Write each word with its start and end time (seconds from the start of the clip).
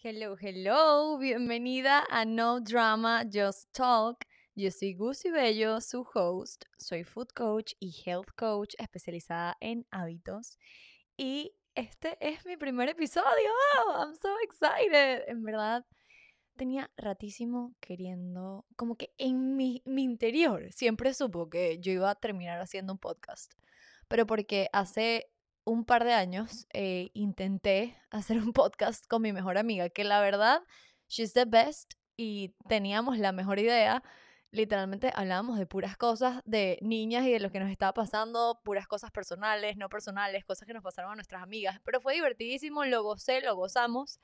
Hello, 0.00 0.36
hello, 0.40 1.18
bienvenida 1.18 2.04
a 2.08 2.24
No 2.24 2.60
Drama, 2.60 3.24
Just 3.24 3.72
Talk. 3.72 4.24
Yo 4.54 4.70
soy 4.70 4.94
Gusi 4.94 5.28
Bello, 5.32 5.80
su 5.80 6.06
host. 6.14 6.66
Soy 6.78 7.02
food 7.02 7.32
coach 7.34 7.72
y 7.80 7.92
health 8.06 8.28
coach 8.36 8.74
especializada 8.78 9.56
en 9.58 9.88
hábitos. 9.90 10.56
Y 11.16 11.52
este 11.74 12.16
es 12.20 12.46
mi 12.46 12.56
primer 12.56 12.88
episodio. 12.88 13.50
Oh, 13.76 13.96
I'm 13.98 14.14
so 14.14 14.28
excited. 14.44 15.24
En 15.26 15.42
verdad, 15.42 15.84
tenía 16.54 16.92
ratísimo 16.96 17.74
queriendo, 17.80 18.66
como 18.76 18.94
que 18.94 19.12
en 19.18 19.56
mi, 19.56 19.82
mi 19.84 20.04
interior 20.04 20.70
siempre 20.70 21.12
supo 21.12 21.50
que 21.50 21.80
yo 21.80 21.90
iba 21.90 22.10
a 22.10 22.14
terminar 22.14 22.60
haciendo 22.60 22.92
un 22.92 23.00
podcast. 23.00 23.52
Pero 24.06 24.28
porque 24.28 24.68
hace 24.72 25.32
un 25.68 25.84
par 25.84 26.04
de 26.04 26.12
años 26.12 26.66
eh, 26.72 27.10
intenté 27.14 27.96
hacer 28.10 28.38
un 28.38 28.52
podcast 28.52 29.06
con 29.06 29.22
mi 29.22 29.32
mejor 29.32 29.58
amiga, 29.58 29.88
que 29.90 30.04
la 30.04 30.20
verdad, 30.20 30.62
she's 31.08 31.32
the 31.32 31.44
best 31.44 31.94
y 32.16 32.54
teníamos 32.68 33.18
la 33.18 33.32
mejor 33.32 33.58
idea. 33.58 34.02
Literalmente 34.50 35.12
hablábamos 35.14 35.58
de 35.58 35.66
puras 35.66 35.96
cosas 35.98 36.40
de 36.46 36.78
niñas 36.80 37.26
y 37.26 37.32
de 37.32 37.40
lo 37.40 37.50
que 37.50 37.60
nos 37.60 37.70
estaba 37.70 37.92
pasando, 37.92 38.60
puras 38.64 38.86
cosas 38.86 39.10
personales, 39.10 39.76
no 39.76 39.90
personales, 39.90 40.44
cosas 40.44 40.66
que 40.66 40.72
nos 40.72 40.82
pasaron 40.82 41.12
a 41.12 41.14
nuestras 41.16 41.42
amigas. 41.42 41.80
Pero 41.84 42.00
fue 42.00 42.14
divertidísimo, 42.14 42.84
lo 42.86 43.02
gocé, 43.02 43.42
lo 43.42 43.54
gozamos. 43.54 44.20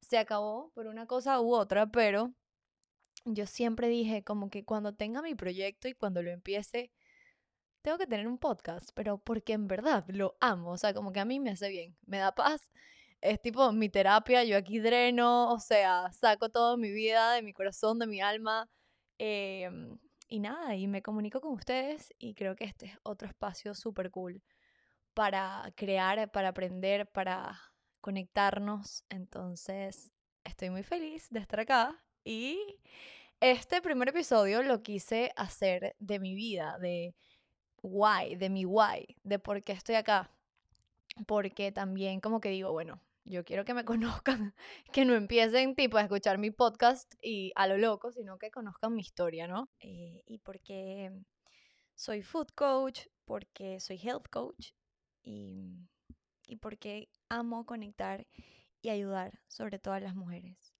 Se 0.00 0.18
acabó 0.18 0.72
por 0.74 0.88
una 0.88 1.06
cosa 1.06 1.40
u 1.40 1.54
otra, 1.54 1.86
pero 1.86 2.32
yo 3.24 3.46
siempre 3.46 3.88
dije 3.88 4.24
como 4.24 4.50
que 4.50 4.64
cuando 4.64 4.94
tenga 4.94 5.22
mi 5.22 5.34
proyecto 5.34 5.88
y 5.88 5.94
cuando 5.94 6.22
lo 6.22 6.30
empiece, 6.30 6.90
tengo 7.88 7.98
que 7.98 8.06
tener 8.06 8.28
un 8.28 8.36
podcast, 8.36 8.90
pero 8.94 9.16
porque 9.16 9.54
en 9.54 9.66
verdad 9.66 10.04
lo 10.08 10.36
amo, 10.40 10.72
o 10.72 10.76
sea, 10.76 10.92
como 10.92 11.10
que 11.10 11.20
a 11.20 11.24
mí 11.24 11.40
me 11.40 11.52
hace 11.52 11.70
bien, 11.70 11.96
me 12.04 12.18
da 12.18 12.34
paz, 12.34 12.70
es 13.22 13.40
tipo 13.40 13.72
mi 13.72 13.88
terapia, 13.88 14.44
yo 14.44 14.58
aquí 14.58 14.78
dreno, 14.78 15.50
o 15.50 15.58
sea, 15.58 16.12
saco 16.12 16.50
toda 16.50 16.76
mi 16.76 16.90
vida 16.92 17.32
de 17.32 17.40
mi 17.40 17.54
corazón, 17.54 17.98
de 17.98 18.06
mi 18.06 18.20
alma, 18.20 18.68
em, 19.16 19.98
y 20.28 20.38
nada, 20.40 20.76
y 20.76 20.86
me 20.86 21.00
comunico 21.00 21.40
con 21.40 21.54
ustedes 21.54 22.12
y 22.18 22.34
creo 22.34 22.56
que 22.56 22.64
este 22.64 22.86
es 22.86 22.98
otro 23.04 23.26
espacio 23.26 23.74
súper 23.74 24.10
cool 24.10 24.42
para 25.14 25.72
crear, 25.74 26.30
para 26.30 26.48
aprender, 26.48 27.06
para 27.10 27.58
conectarnos, 28.02 29.02
entonces 29.08 30.12
estoy 30.44 30.68
muy 30.68 30.82
feliz 30.82 31.30
de 31.30 31.40
estar 31.40 31.60
acá 31.60 32.04
y 32.22 32.58
este 33.40 33.80
primer 33.80 34.10
episodio 34.10 34.62
lo 34.62 34.82
quise 34.82 35.32
hacer 35.36 35.96
de 35.98 36.18
mi 36.18 36.34
vida, 36.34 36.76
de 36.80 37.14
why, 37.82 38.36
de 38.36 38.50
mi 38.50 38.64
why, 38.64 39.16
de 39.22 39.38
por 39.38 39.62
qué 39.62 39.72
estoy 39.72 39.96
acá. 39.96 40.30
Porque 41.26 41.72
también 41.72 42.20
como 42.20 42.40
que 42.40 42.50
digo, 42.50 42.72
bueno, 42.72 43.00
yo 43.24 43.44
quiero 43.44 43.64
que 43.64 43.74
me 43.74 43.84
conozcan, 44.22 44.54
que 44.92 45.04
no 45.04 45.14
empiecen 45.14 45.74
tipo 45.74 45.98
a 45.98 46.02
escuchar 46.02 46.38
mi 46.38 46.50
podcast 46.50 47.14
y 47.22 47.52
a 47.56 47.66
lo 47.66 47.78
loco, 47.78 48.12
sino 48.12 48.38
que 48.38 48.50
conozcan 48.50 48.94
mi 48.94 49.02
historia, 49.02 49.46
¿no? 49.46 49.68
Eh, 49.80 50.22
y 50.26 50.38
porque 50.38 51.12
soy 51.94 52.22
food 52.22 52.48
coach, 52.54 53.06
porque 53.24 53.80
soy 53.80 53.98
health 54.02 54.28
coach 54.30 54.70
y, 55.22 55.88
y 56.46 56.56
porque 56.56 57.08
amo 57.28 57.66
conectar 57.66 58.26
y 58.80 58.90
ayudar 58.90 59.40
sobre 59.48 59.78
todo 59.78 59.94
a 59.94 60.00
las 60.00 60.14
mujeres. 60.14 60.77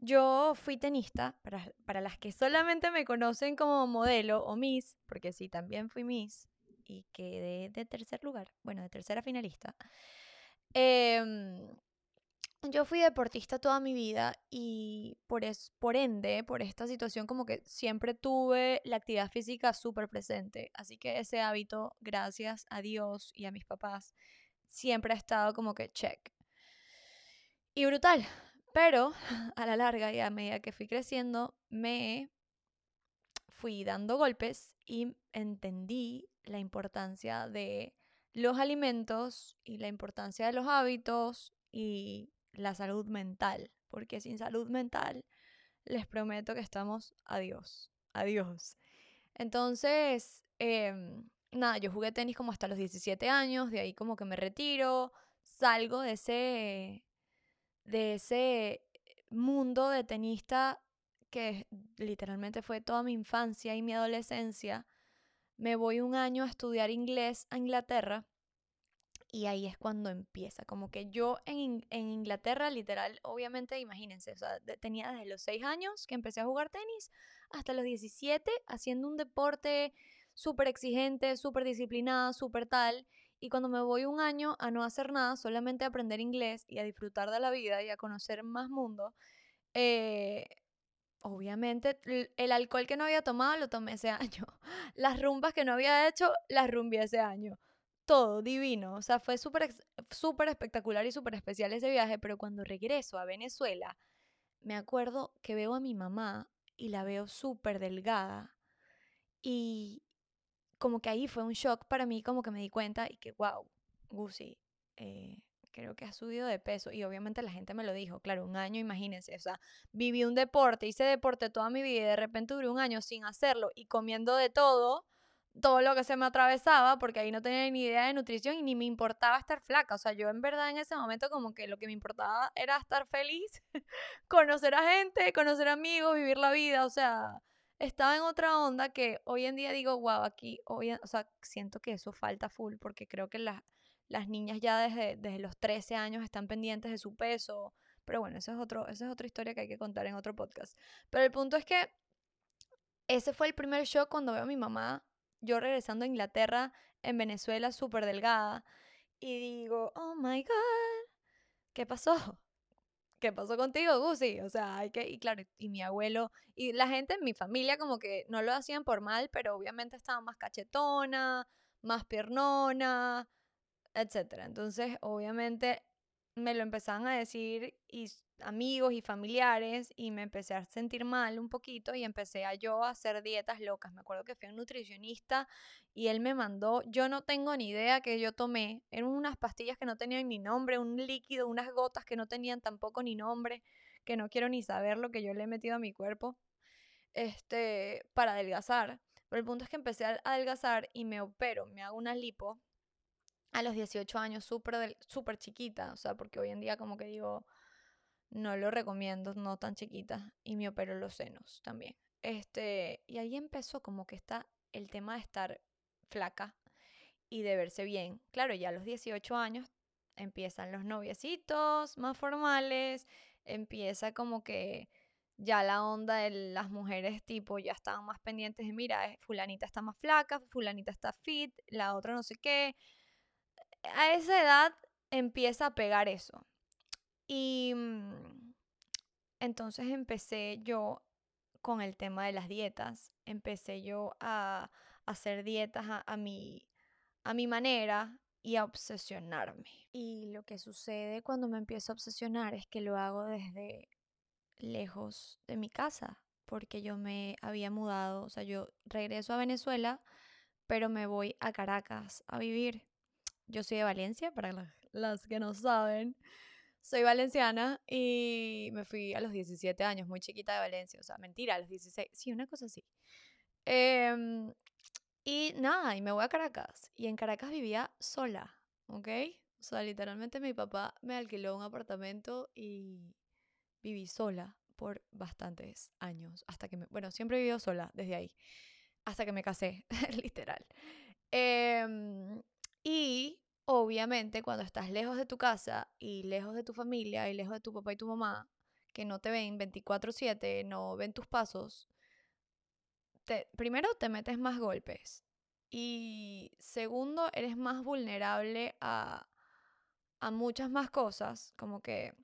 Yo 0.00 0.54
fui 0.54 0.76
tenista, 0.76 1.36
para, 1.84 2.00
las 2.00 2.18
que 2.18 2.30
solamente 2.30 2.92
me 2.92 3.04
conocen 3.04 3.56
como 3.56 3.84
modelo 3.88 4.44
o 4.44 4.54
Miss, 4.54 4.96
porque 5.06 5.32
sí, 5.32 5.48
también 5.48 5.90
fui 5.90 6.04
Miss 6.04 6.48
y 6.84 7.04
quedé 7.12 7.68
de 7.70 7.84
tercer 7.84 8.22
lugar, 8.22 8.52
bueno, 8.62 8.82
de 8.82 8.90
tercera 8.90 9.22
finalista. 9.22 9.74
Em, 10.72 11.76
yo 12.62 12.84
fui 12.84 13.00
deportista 13.00 13.58
toda 13.58 13.80
mi 13.80 13.92
vida 13.92 14.34
y 14.50 15.16
por, 15.26 15.44
es, 15.44 15.72
por 15.80 15.96
ende, 15.96 16.44
por 16.44 16.62
esta 16.62 16.86
situación, 16.86 17.26
como 17.26 17.44
que 17.44 17.60
siempre 17.64 18.14
tuve 18.14 18.80
la 18.84 18.96
actividad 18.96 19.30
física 19.32 19.72
súper 19.74 20.08
presente. 20.08 20.70
Así 20.74 20.96
que 20.96 21.18
ese 21.18 21.40
hábito, 21.40 21.96
gracias 22.00 22.66
a 22.70 22.82
Dios 22.82 23.32
y 23.34 23.46
a 23.46 23.50
mis 23.50 23.64
papás, 23.64 24.14
siempre 24.68 25.12
ha 25.12 25.16
estado 25.16 25.52
como 25.54 25.74
que 25.74 25.90
check. 25.90 26.32
Y 27.74 27.84
brutal, 27.86 28.26
pero 28.72 29.12
a 29.56 29.66
la 29.66 29.76
larga 29.76 30.12
y 30.12 30.20
a 30.20 30.30
medida 30.30 30.60
que 30.60 30.72
fui 30.72 30.86
creciendo, 30.86 31.54
me 31.68 32.30
fui 33.48 33.84
dando 33.84 34.16
golpes 34.16 34.76
y 34.86 35.16
entendí 35.32 36.28
la 36.44 36.58
importancia 36.58 37.48
de 37.48 37.94
los 38.32 38.58
alimentos 38.58 39.56
y 39.64 39.78
la 39.78 39.88
importancia 39.88 40.46
de 40.46 40.52
los 40.52 40.66
hábitos 40.66 41.52
y 41.72 42.32
la 42.52 42.74
salud 42.74 43.06
mental. 43.06 43.70
Porque 43.88 44.20
sin 44.20 44.38
salud 44.38 44.68
mental, 44.68 45.24
les 45.84 46.06
prometo 46.06 46.54
que 46.54 46.60
estamos 46.60 47.14
adiós. 47.24 47.90
Adiós. 48.12 48.76
Entonces, 49.34 50.44
em, 50.58 51.28
nada, 51.52 51.78
yo 51.78 51.90
jugué 51.90 52.12
tenis 52.12 52.36
como 52.36 52.52
hasta 52.52 52.68
los 52.68 52.78
17 52.78 53.28
años, 53.28 53.70
de 53.70 53.80
ahí 53.80 53.94
como 53.94 54.16
que 54.16 54.24
me 54.24 54.36
retiro, 54.36 55.12
salgo 55.42 56.00
de 56.00 56.12
ese 56.12 57.04
de 57.88 58.14
ese 58.14 58.82
mundo 59.30 59.88
de 59.88 60.04
tenista 60.04 60.80
que 61.30 61.66
literalmente 61.96 62.62
fue 62.62 62.80
toda 62.80 63.02
mi 63.02 63.12
infancia 63.12 63.74
y 63.74 63.82
mi 63.82 63.94
adolescencia, 63.94 64.86
me 65.56 65.76
voy 65.76 66.00
un 66.00 66.14
año 66.14 66.44
a 66.44 66.48
estudiar 66.48 66.90
inglés 66.90 67.46
a 67.50 67.58
Inglaterra 67.58 68.26
y 69.30 69.46
ahí 69.46 69.66
es 69.66 69.76
cuando 69.76 70.10
empieza. 70.10 70.64
Como 70.64 70.90
que 70.90 71.10
yo 71.10 71.38
en, 71.44 71.84
Inglaterra, 71.90 72.70
literal, 72.70 73.18
obviamente, 73.22 73.78
imagínense, 73.78 74.32
o 74.32 74.36
sea, 74.36 74.60
tenía 74.80 75.12
desde 75.12 75.26
los 75.26 75.42
6 75.42 75.64
años 75.64 76.06
que 76.06 76.14
empecé 76.14 76.40
a 76.40 76.46
jugar 76.46 76.70
tenis 76.70 77.10
hasta 77.50 77.72
los 77.72 77.84
17 77.84 78.50
haciendo 78.66 79.08
un 79.08 79.16
deporte 79.16 79.92
súper 80.34 80.68
exigente, 80.68 81.36
súper 81.36 81.64
disciplinada, 81.64 82.32
súper 82.32 82.66
tal. 82.66 83.06
Y 83.40 83.48
cuando 83.50 83.68
me 83.68 83.80
voy 83.80 84.04
un 84.04 84.20
año 84.20 84.56
a 84.58 84.70
no 84.70 84.82
hacer 84.82 85.12
nada, 85.12 85.36
solamente 85.36 85.84
aprender 85.84 86.20
inglés 86.20 86.64
y 86.68 86.78
a 86.78 86.84
disfrutar 86.84 87.30
de 87.30 87.40
la 87.40 87.50
vida 87.50 87.82
y 87.82 87.90
a 87.90 87.96
conocer 87.96 88.42
más 88.42 88.68
mundo, 88.68 89.14
eh, 89.74 90.48
obviamente 91.22 92.00
el 92.36 92.52
alcohol 92.52 92.86
que 92.86 92.96
no 92.96 93.04
había 93.04 93.22
tomado 93.22 93.58
lo 93.58 93.68
tomé 93.68 93.92
ese 93.94 94.10
año. 94.10 94.46
Las 94.94 95.20
rumbas 95.22 95.54
que 95.54 95.64
no 95.64 95.74
había 95.74 96.08
hecho, 96.08 96.32
las 96.48 96.70
rumbé 96.70 97.02
ese 97.02 97.20
año. 97.20 97.58
Todo 98.06 98.42
divino. 98.42 98.94
O 98.96 99.02
sea, 99.02 99.20
fue 99.20 99.38
súper 99.38 99.74
súper 100.10 100.48
espectacular 100.48 101.06
y 101.06 101.12
súper 101.12 101.34
especial 101.34 101.72
ese 101.72 101.90
viaje, 101.90 102.18
pero 102.18 102.38
cuando 102.38 102.64
regreso 102.64 103.18
a 103.18 103.24
Venezuela, 103.24 103.98
me 104.62 104.74
acuerdo 104.74 105.32
que 105.42 105.54
veo 105.54 105.74
a 105.74 105.80
mi 105.80 105.94
mamá 105.94 106.48
y 106.76 106.88
la 106.90 107.04
veo 107.04 107.28
súper 107.28 107.78
delgada. 107.78 108.54
Y, 109.42 110.02
como 110.78 111.00
que 111.00 111.10
ahí 111.10 111.28
fue 111.28 111.42
un 111.42 111.52
shock 111.52 111.86
para 111.86 112.06
mí, 112.06 112.22
como 112.22 112.42
que 112.42 112.50
me 112.50 112.60
di 112.60 112.70
cuenta 112.70 113.06
y 113.10 113.16
que, 113.16 113.32
wow, 113.32 113.66
Gucci, 114.10 114.58
eh, 114.96 115.38
creo 115.72 115.94
que 115.94 116.04
ha 116.04 116.12
subido 116.12 116.46
de 116.46 116.58
peso. 116.58 116.90
Y 116.92 117.04
obviamente 117.04 117.42
la 117.42 117.50
gente 117.52 117.74
me 117.74 117.84
lo 117.84 117.92
dijo, 117.92 118.20
claro, 118.20 118.44
un 118.44 118.56
año, 118.56 118.80
imagínense, 118.80 119.34
o 119.36 119.38
sea, 119.38 119.60
viví 119.92 120.24
un 120.24 120.34
deporte, 120.34 120.86
hice 120.86 121.04
deporte 121.04 121.50
toda 121.50 121.70
mi 121.70 121.82
vida 121.82 122.00
y 122.00 122.04
de 122.04 122.16
repente 122.16 122.54
duré 122.54 122.68
un 122.68 122.80
año 122.80 123.00
sin 123.00 123.24
hacerlo 123.24 123.70
y 123.74 123.86
comiendo 123.86 124.34
de 124.36 124.50
todo, 124.50 125.06
todo 125.60 125.80
lo 125.80 125.94
que 125.94 126.04
se 126.04 126.16
me 126.16 126.26
atravesaba, 126.26 126.98
porque 126.98 127.20
ahí 127.20 127.30
no 127.30 127.42
tenía 127.42 127.70
ni 127.70 127.84
idea 127.84 128.06
de 128.06 128.14
nutrición 128.14 128.56
y 128.56 128.62
ni 128.62 128.74
me 128.74 128.86
importaba 128.86 129.38
estar 129.38 129.60
flaca. 129.62 129.94
O 129.94 129.98
sea, 129.98 130.12
yo 130.12 130.28
en 130.30 130.40
verdad 130.40 130.70
en 130.70 130.78
ese 130.78 130.96
momento 130.96 131.30
como 131.30 131.54
que 131.54 131.68
lo 131.68 131.76
que 131.78 131.86
me 131.86 131.92
importaba 131.92 132.50
era 132.54 132.76
estar 132.76 133.06
feliz, 133.08 133.62
conocer 134.28 134.74
a 134.74 134.82
gente, 134.90 135.32
conocer 135.32 135.68
amigos, 135.68 136.16
vivir 136.16 136.38
la 136.38 136.52
vida, 136.52 136.84
o 136.86 136.90
sea, 136.90 137.40
estaba 137.78 138.16
en 138.16 138.22
otra 138.22 138.58
onda 138.58 138.90
que 138.90 139.20
hoy 139.24 139.44
en 139.44 139.56
día 139.56 139.72
digo, 139.72 139.98
wow, 139.98 140.22
aquí, 140.22 140.60
hoy, 140.64 140.92
o 140.92 141.06
sea, 141.06 141.28
siento 141.42 141.80
que 141.80 141.92
eso 141.92 142.12
falta 142.12 142.48
full 142.48 142.76
porque 142.76 143.06
creo 143.06 143.28
que 143.28 143.38
las, 143.38 143.62
las 144.08 144.28
niñas 144.28 144.60
ya 144.60 144.78
desde, 144.80 145.16
desde 145.16 145.38
los 145.38 145.56
13 145.58 145.94
años 145.94 146.24
están 146.24 146.48
pendientes 146.48 146.90
de 146.90 146.98
su 146.98 147.16
peso. 147.16 147.74
Pero 148.04 148.20
bueno, 148.20 148.38
eso 148.38 148.52
es, 148.52 148.58
esa 148.88 149.06
es 149.06 149.12
otra 149.12 149.26
historia 149.26 149.54
que 149.54 149.60
hay 149.62 149.68
que 149.68 149.78
contar 149.78 150.06
en 150.06 150.14
otro 150.14 150.34
podcast. 150.34 150.76
Pero 151.10 151.24
el 151.24 151.30
punto 151.30 151.56
es 151.56 151.64
que 151.64 151.92
ese 153.06 153.32
fue 153.32 153.46
el 153.46 153.54
primer 153.54 153.84
shock 153.84 154.08
cuando 154.08 154.32
veo 154.32 154.42
a 154.42 154.46
mi 154.46 154.56
mamá, 154.56 155.04
yo 155.40 155.60
regresando 155.60 156.04
a 156.04 156.08
Inglaterra, 156.08 156.72
en 157.02 157.16
Venezuela, 157.18 157.70
súper 157.72 158.06
delgada. 158.06 158.64
Y 159.20 159.38
digo, 159.38 159.92
oh 159.94 160.14
my 160.14 160.42
God, 160.42 161.10
¿qué 161.72 161.86
pasó? 161.86 162.38
¿Qué 163.20 163.32
pasó 163.32 163.56
contigo, 163.56 163.98
Gusi? 164.00 164.40
O 164.40 164.48
sea, 164.50 164.78
hay 164.78 164.90
que, 164.90 165.08
y 165.08 165.18
claro, 165.18 165.42
y 165.58 165.68
mi 165.68 165.82
abuelo, 165.82 166.30
y 166.54 166.72
la 166.72 166.88
gente 166.88 167.14
en 167.14 167.24
mi 167.24 167.34
familia 167.34 167.78
como 167.78 167.98
que 167.98 168.24
no 168.28 168.42
lo 168.42 168.52
hacían 168.52 168.84
por 168.84 169.00
mal, 169.00 169.28
pero 169.32 169.56
obviamente 169.56 169.96
estaba 169.96 170.20
más 170.20 170.36
cachetona, 170.36 171.46
más 171.82 172.04
piernona, 172.04 173.28
etc. 173.94 174.44
Entonces, 174.46 174.96
obviamente, 175.00 175.82
me 176.38 176.54
lo 176.54 176.62
empezaban 176.62 177.06
a 177.06 177.16
decir 177.16 177.74
y 177.88 178.10
amigos 178.40 178.92
y 178.92 179.00
familiares 179.00 179.92
y 179.96 180.10
me 180.10 180.22
empecé 180.22 180.54
a 180.54 180.64
sentir 180.66 181.04
mal 181.04 181.38
un 181.38 181.48
poquito 181.48 181.94
y 181.94 182.04
empecé 182.04 182.44
a 182.44 182.54
yo 182.54 182.84
a 182.84 182.90
hacer 182.90 183.22
dietas 183.22 183.60
locas. 183.60 183.92
Me 183.92 184.00
acuerdo 184.00 184.24
que 184.24 184.34
fui 184.34 184.46
a 184.46 184.50
un 184.50 184.56
nutricionista 184.56 185.48
y 185.94 186.08
él 186.08 186.20
me 186.20 186.34
mandó, 186.34 186.82
yo 186.86 187.08
no 187.08 187.22
tengo 187.22 187.56
ni 187.56 187.70
idea 187.70 188.00
que 188.00 188.20
yo 188.20 188.32
tomé, 188.32 188.82
eran 188.90 189.10
unas 189.10 189.36
pastillas 189.36 189.76
que 189.78 189.86
no 189.86 189.96
tenían 189.96 190.28
ni 190.28 190.38
nombre, 190.38 190.78
un 190.78 190.96
líquido, 190.96 191.48
unas 191.48 191.72
gotas 191.72 192.04
que 192.04 192.16
no 192.16 192.26
tenían 192.26 192.60
tampoco 192.60 193.02
ni 193.02 193.14
nombre, 193.16 193.62
que 194.04 194.16
no 194.16 194.28
quiero 194.28 194.48
ni 194.48 194.62
saber 194.62 194.98
lo 194.98 195.10
que 195.10 195.22
yo 195.22 195.34
le 195.34 195.44
he 195.44 195.46
metido 195.46 195.76
a 195.76 195.78
mi 195.80 195.92
cuerpo, 195.92 196.36
este, 197.14 198.06
para 198.14 198.32
adelgazar. 198.32 199.00
Pero 199.28 199.40
el 199.40 199.44
punto 199.44 199.64
es 199.64 199.70
que 199.70 199.76
empecé 199.76 200.04
a 200.04 200.20
adelgazar 200.24 200.88
y 200.92 201.04
me 201.04 201.20
opero, 201.20 201.66
me 201.66 201.82
hago 201.82 201.96
una 201.96 202.14
lipo 202.14 202.60
a 203.52 203.62
los 203.62 203.74
18 203.74 204.18
años, 204.18 204.44
súper 204.44 204.96
super 205.08 205.38
chiquita, 205.38 205.92
o 205.92 205.96
sea, 205.96 206.14
porque 206.14 206.40
hoy 206.40 206.50
en 206.50 206.60
día 206.60 206.76
como 206.76 206.96
que 206.96 207.06
digo, 207.06 207.46
no 208.30 208.56
lo 208.56 208.70
recomiendo, 208.70 209.34
no 209.34 209.56
tan 209.56 209.74
chiquita, 209.74 210.32
y 210.44 210.56
me 210.56 210.68
opero 210.68 210.98
los 210.98 211.14
senos 211.14 211.60
también. 211.62 211.96
Este, 212.22 213.02
y 213.06 213.18
ahí 213.18 213.36
empezó 213.36 213.80
como 213.80 214.06
que 214.06 214.16
está 214.16 214.46
el 214.72 214.90
tema 214.90 215.14
de 215.14 215.20
estar 215.20 215.60
flaca 216.10 216.54
y 217.28 217.42
de 217.42 217.56
verse 217.56 217.84
bien. 217.84 218.20
Claro, 218.32 218.54
ya 218.54 218.70
a 218.70 218.72
los 218.72 218.84
18 218.84 219.36
años 219.36 219.72
empiezan 220.16 220.72
los 220.72 220.84
noviecitos 220.84 221.96
más 221.96 222.16
formales, 222.18 223.06
empieza 223.44 224.12
como 224.12 224.42
que 224.42 224.88
ya 225.36 225.62
la 225.62 225.84
onda 225.84 226.16
de 226.16 226.30
las 226.30 226.68
mujeres 226.70 227.22
tipo 227.24 227.58
ya 227.60 227.72
estaban 227.72 228.04
más 228.04 228.18
pendientes 228.20 228.66
de, 228.66 228.72
mira, 228.72 229.16
fulanita 229.20 229.66
está 229.66 229.80
más 229.80 229.96
flaca, 229.98 230.40
fulanita 230.50 230.90
está 230.90 231.12
fit, 231.12 231.54
la 231.68 231.94
otra 231.94 232.12
no 232.14 232.22
sé 232.24 232.34
qué, 232.36 232.74
a 233.82 234.14
esa 234.14 234.42
edad 234.42 234.74
empieza 235.10 235.66
a 235.66 235.74
pegar 235.74 236.08
eso. 236.08 236.46
Y 237.26 237.72
mm, 237.74 238.54
entonces 239.40 239.88
empecé 239.90 240.60
yo 240.62 241.02
con 241.60 241.80
el 241.80 241.96
tema 241.96 242.26
de 242.26 242.32
las 242.32 242.48
dietas. 242.48 243.12
Empecé 243.24 243.82
yo 243.82 244.14
a, 244.20 244.70
hacer 245.06 245.42
dietas 245.42 245.86
a, 246.04 246.16
mi, 246.18 246.66
a 247.24 247.32
mi 247.32 247.46
manera 247.46 248.18
y 248.42 248.56
a 248.56 248.64
obsesionarme. 248.64 249.88
Y 249.90 250.30
lo 250.32 250.42
que 250.44 250.58
sucede 250.58 251.22
cuando 251.22 251.48
me 251.48 251.58
empiezo 251.58 251.92
a 251.92 251.94
obsesionar 251.94 252.54
es 252.54 252.66
que 252.66 252.82
lo 252.82 252.96
hago 252.96 253.24
desde 253.24 253.88
lejos 254.58 255.40
de 255.46 255.56
mi 255.56 255.70
casa, 255.70 256.20
porque 256.44 256.82
yo 256.82 256.96
me 256.96 257.36
había 257.40 257.70
mudado, 257.70 258.24
o 258.24 258.28
sea, 258.28 258.42
yo 258.42 258.68
regreso 258.84 259.32
a 259.32 259.38
Venezuela, 259.38 260.02
pero 260.66 260.88
me 260.88 261.06
voy 261.06 261.36
a 261.40 261.52
Caracas 261.52 262.22
a 262.26 262.38
vivir. 262.38 262.84
Yo 263.48 263.62
soy 263.62 263.78
de 263.78 263.84
Valencia, 263.84 264.30
para 264.30 264.74
las 264.92 265.26
que 265.26 265.38
no 265.40 265.54
saben. 265.54 266.14
Soy 266.82 267.02
valenciana 267.02 267.80
y 267.86 268.70
me 268.72 268.84
fui 268.84 269.14
a 269.14 269.20
los 269.20 269.32
17 269.32 269.82
años, 269.84 270.06
muy 270.06 270.20
chiquita 270.20 270.52
de 270.54 270.60
Valencia. 270.60 271.00
O 271.00 271.02
sea, 271.02 271.16
mentira, 271.18 271.54
a 271.54 271.58
los 271.58 271.68
16. 271.68 272.10
Sí, 272.12 272.30
una 272.30 272.46
cosa 272.46 272.66
así. 272.66 272.84
Em, 273.64 274.52
y 275.24 275.54
nada, 275.56 275.96
y 275.96 276.02
me 276.02 276.12
voy 276.12 276.24
a 276.24 276.28
Caracas. 276.28 276.90
Y 276.94 277.06
en 277.06 277.16
Caracas 277.16 277.50
vivía 277.50 277.90
sola, 277.98 278.58
¿ok? 278.86 279.08
O 279.60 279.62
sea, 279.62 279.82
literalmente 279.82 280.40
mi 280.40 280.52
papá 280.54 280.94
me 281.02 281.16
alquiló 281.16 281.56
un 281.56 281.62
apartamento 281.62 282.50
y 282.54 283.14
viví 283.82 284.06
sola 284.06 284.56
por 284.76 285.02
bastantes 285.10 285.92
años. 286.00 286.44
Hasta 286.46 286.68
que 286.68 286.76
me. 286.76 286.86
Bueno, 286.90 287.10
siempre 287.10 287.38
he 287.38 287.40
vivido 287.40 287.58
sola 287.58 287.90
desde 287.94 288.14
ahí. 288.14 288.32
Hasta 289.06 289.24
que 289.24 289.32
me 289.32 289.42
casé, 289.42 289.86
literal. 290.22 290.64
Eh, 291.32 292.42
y 292.82 293.40
obviamente 293.64 294.42
cuando 294.42 294.64
estás 294.64 294.90
lejos 294.90 295.16
de 295.16 295.26
tu 295.26 295.38
casa 295.38 295.88
y 295.98 296.22
lejos 296.24 296.54
de 296.54 296.64
tu 296.64 296.72
familia 296.72 297.28
y 297.28 297.34
lejos 297.34 297.54
de 297.54 297.60
tu 297.60 297.72
papá 297.72 297.92
y 297.92 297.96
tu 297.96 298.06
mamá, 298.08 298.48
que 298.92 299.04
no 299.04 299.20
te 299.20 299.30
ven 299.30 299.58
24/7, 299.58 300.64
no 300.64 300.96
ven 300.96 301.12
tus 301.12 301.26
pasos, 301.26 301.88
te, 303.24 303.48
primero 303.56 303.94
te 303.96 304.08
metes 304.08 304.38
más 304.38 304.58
golpes 304.58 305.24
y 305.70 306.50
segundo 306.58 307.30
eres 307.34 307.56
más 307.56 307.82
vulnerable 307.84 308.76
a, 308.80 309.28
a 310.20 310.30
muchas 310.30 310.70
más 310.70 310.90
cosas, 310.90 311.52
como 311.56 311.80
que... 311.82 312.14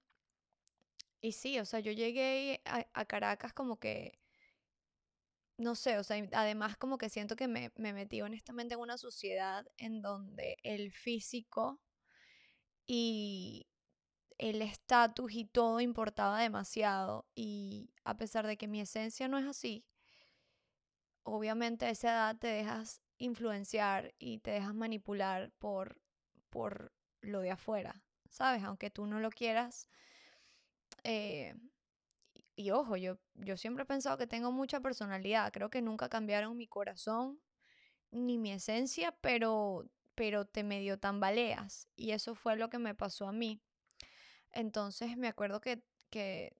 Y 1.21 1.33
sí, 1.33 1.59
o 1.59 1.65
sea, 1.65 1.81
yo 1.81 1.93
llegué 1.93 2.63
a 2.65 3.05
Caracas 3.07 3.55
como 3.55 3.79
que 3.79 4.19
no 5.57 5.75
sé, 5.75 5.99
o 5.99 6.05
sea, 6.05 6.27
además 6.33 6.77
como 6.77 6.99
que 6.99 7.09
siento 7.09 7.37
que 7.37 7.49
me, 7.49 7.71
me 7.77 7.93
metí 7.93 8.23
honestamente 8.23 8.75
en 8.75 8.81
una 8.81 8.99
sociedad 8.99 9.67
en 9.79 10.03
donde 10.03 10.57
el 10.63 10.93
físico 10.93 11.81
y 12.87 13.67
el 14.39 14.63
estatus 14.63 15.33
y 15.33 15.45
todo 15.45 15.81
importaba 15.81 16.41
demasiado 16.41 17.27
y 17.35 17.91
a 18.05 18.17
pesar 18.17 18.47
de 18.47 18.57
que 18.57 18.69
mi 18.69 18.81
esencia 18.81 19.29
no 19.29 19.39
es 19.39 19.47
así, 19.47 19.85
obviamente 21.23 21.87
a 21.87 21.91
esa 21.91 22.09
edad 22.11 22.37
te 22.39 22.49
dejas 22.49 23.01
influenciar 23.19 24.15
y 24.19 24.39
te 24.39 24.51
dejas 24.53 24.75
manipular 24.75 25.53
por, 25.59 26.01
por 26.51 26.93
lo 27.21 27.41
de 27.41 27.51
afuera, 27.51 28.03
¿sabes? 28.29 28.63
Aunque 28.65 28.91
tú 28.91 29.07
no 29.07 29.21
lo 29.21 29.31
quieras, 29.31 29.89
eh, 31.05 31.55
y 32.57 32.71
ojo, 32.71 32.97
yo, 32.97 33.19
yo 33.35 33.57
siempre 33.57 33.83
he 33.83 33.87
pensado 33.87 34.17
que 34.17 34.27
tengo 34.27 34.53
mucha 34.53 34.81
personalidad. 34.81 35.53
Creo 35.53 35.71
que 35.71 35.83
nunca 35.83 36.09
cambiaron 36.09 36.57
mi 36.57 36.67
corazón 36.67 37.41
ni 38.11 38.39
mi 38.39 38.53
esencia, 38.53 39.13
pero, 39.21 39.89
pero 40.15 40.47
te 40.47 40.63
medio 40.63 40.99
tambaleas. 40.99 41.89
Y 41.97 42.13
eso 42.13 42.35
fue 42.35 42.57
lo 42.57 42.71
que 42.71 42.79
me 42.79 42.95
pasó 42.95 43.27
a 43.27 43.33
mí. 43.33 43.61
Entonces 44.53 45.17
me 45.17 45.29
acuerdo 45.29 45.61
que, 45.61 45.83
que, 46.11 46.57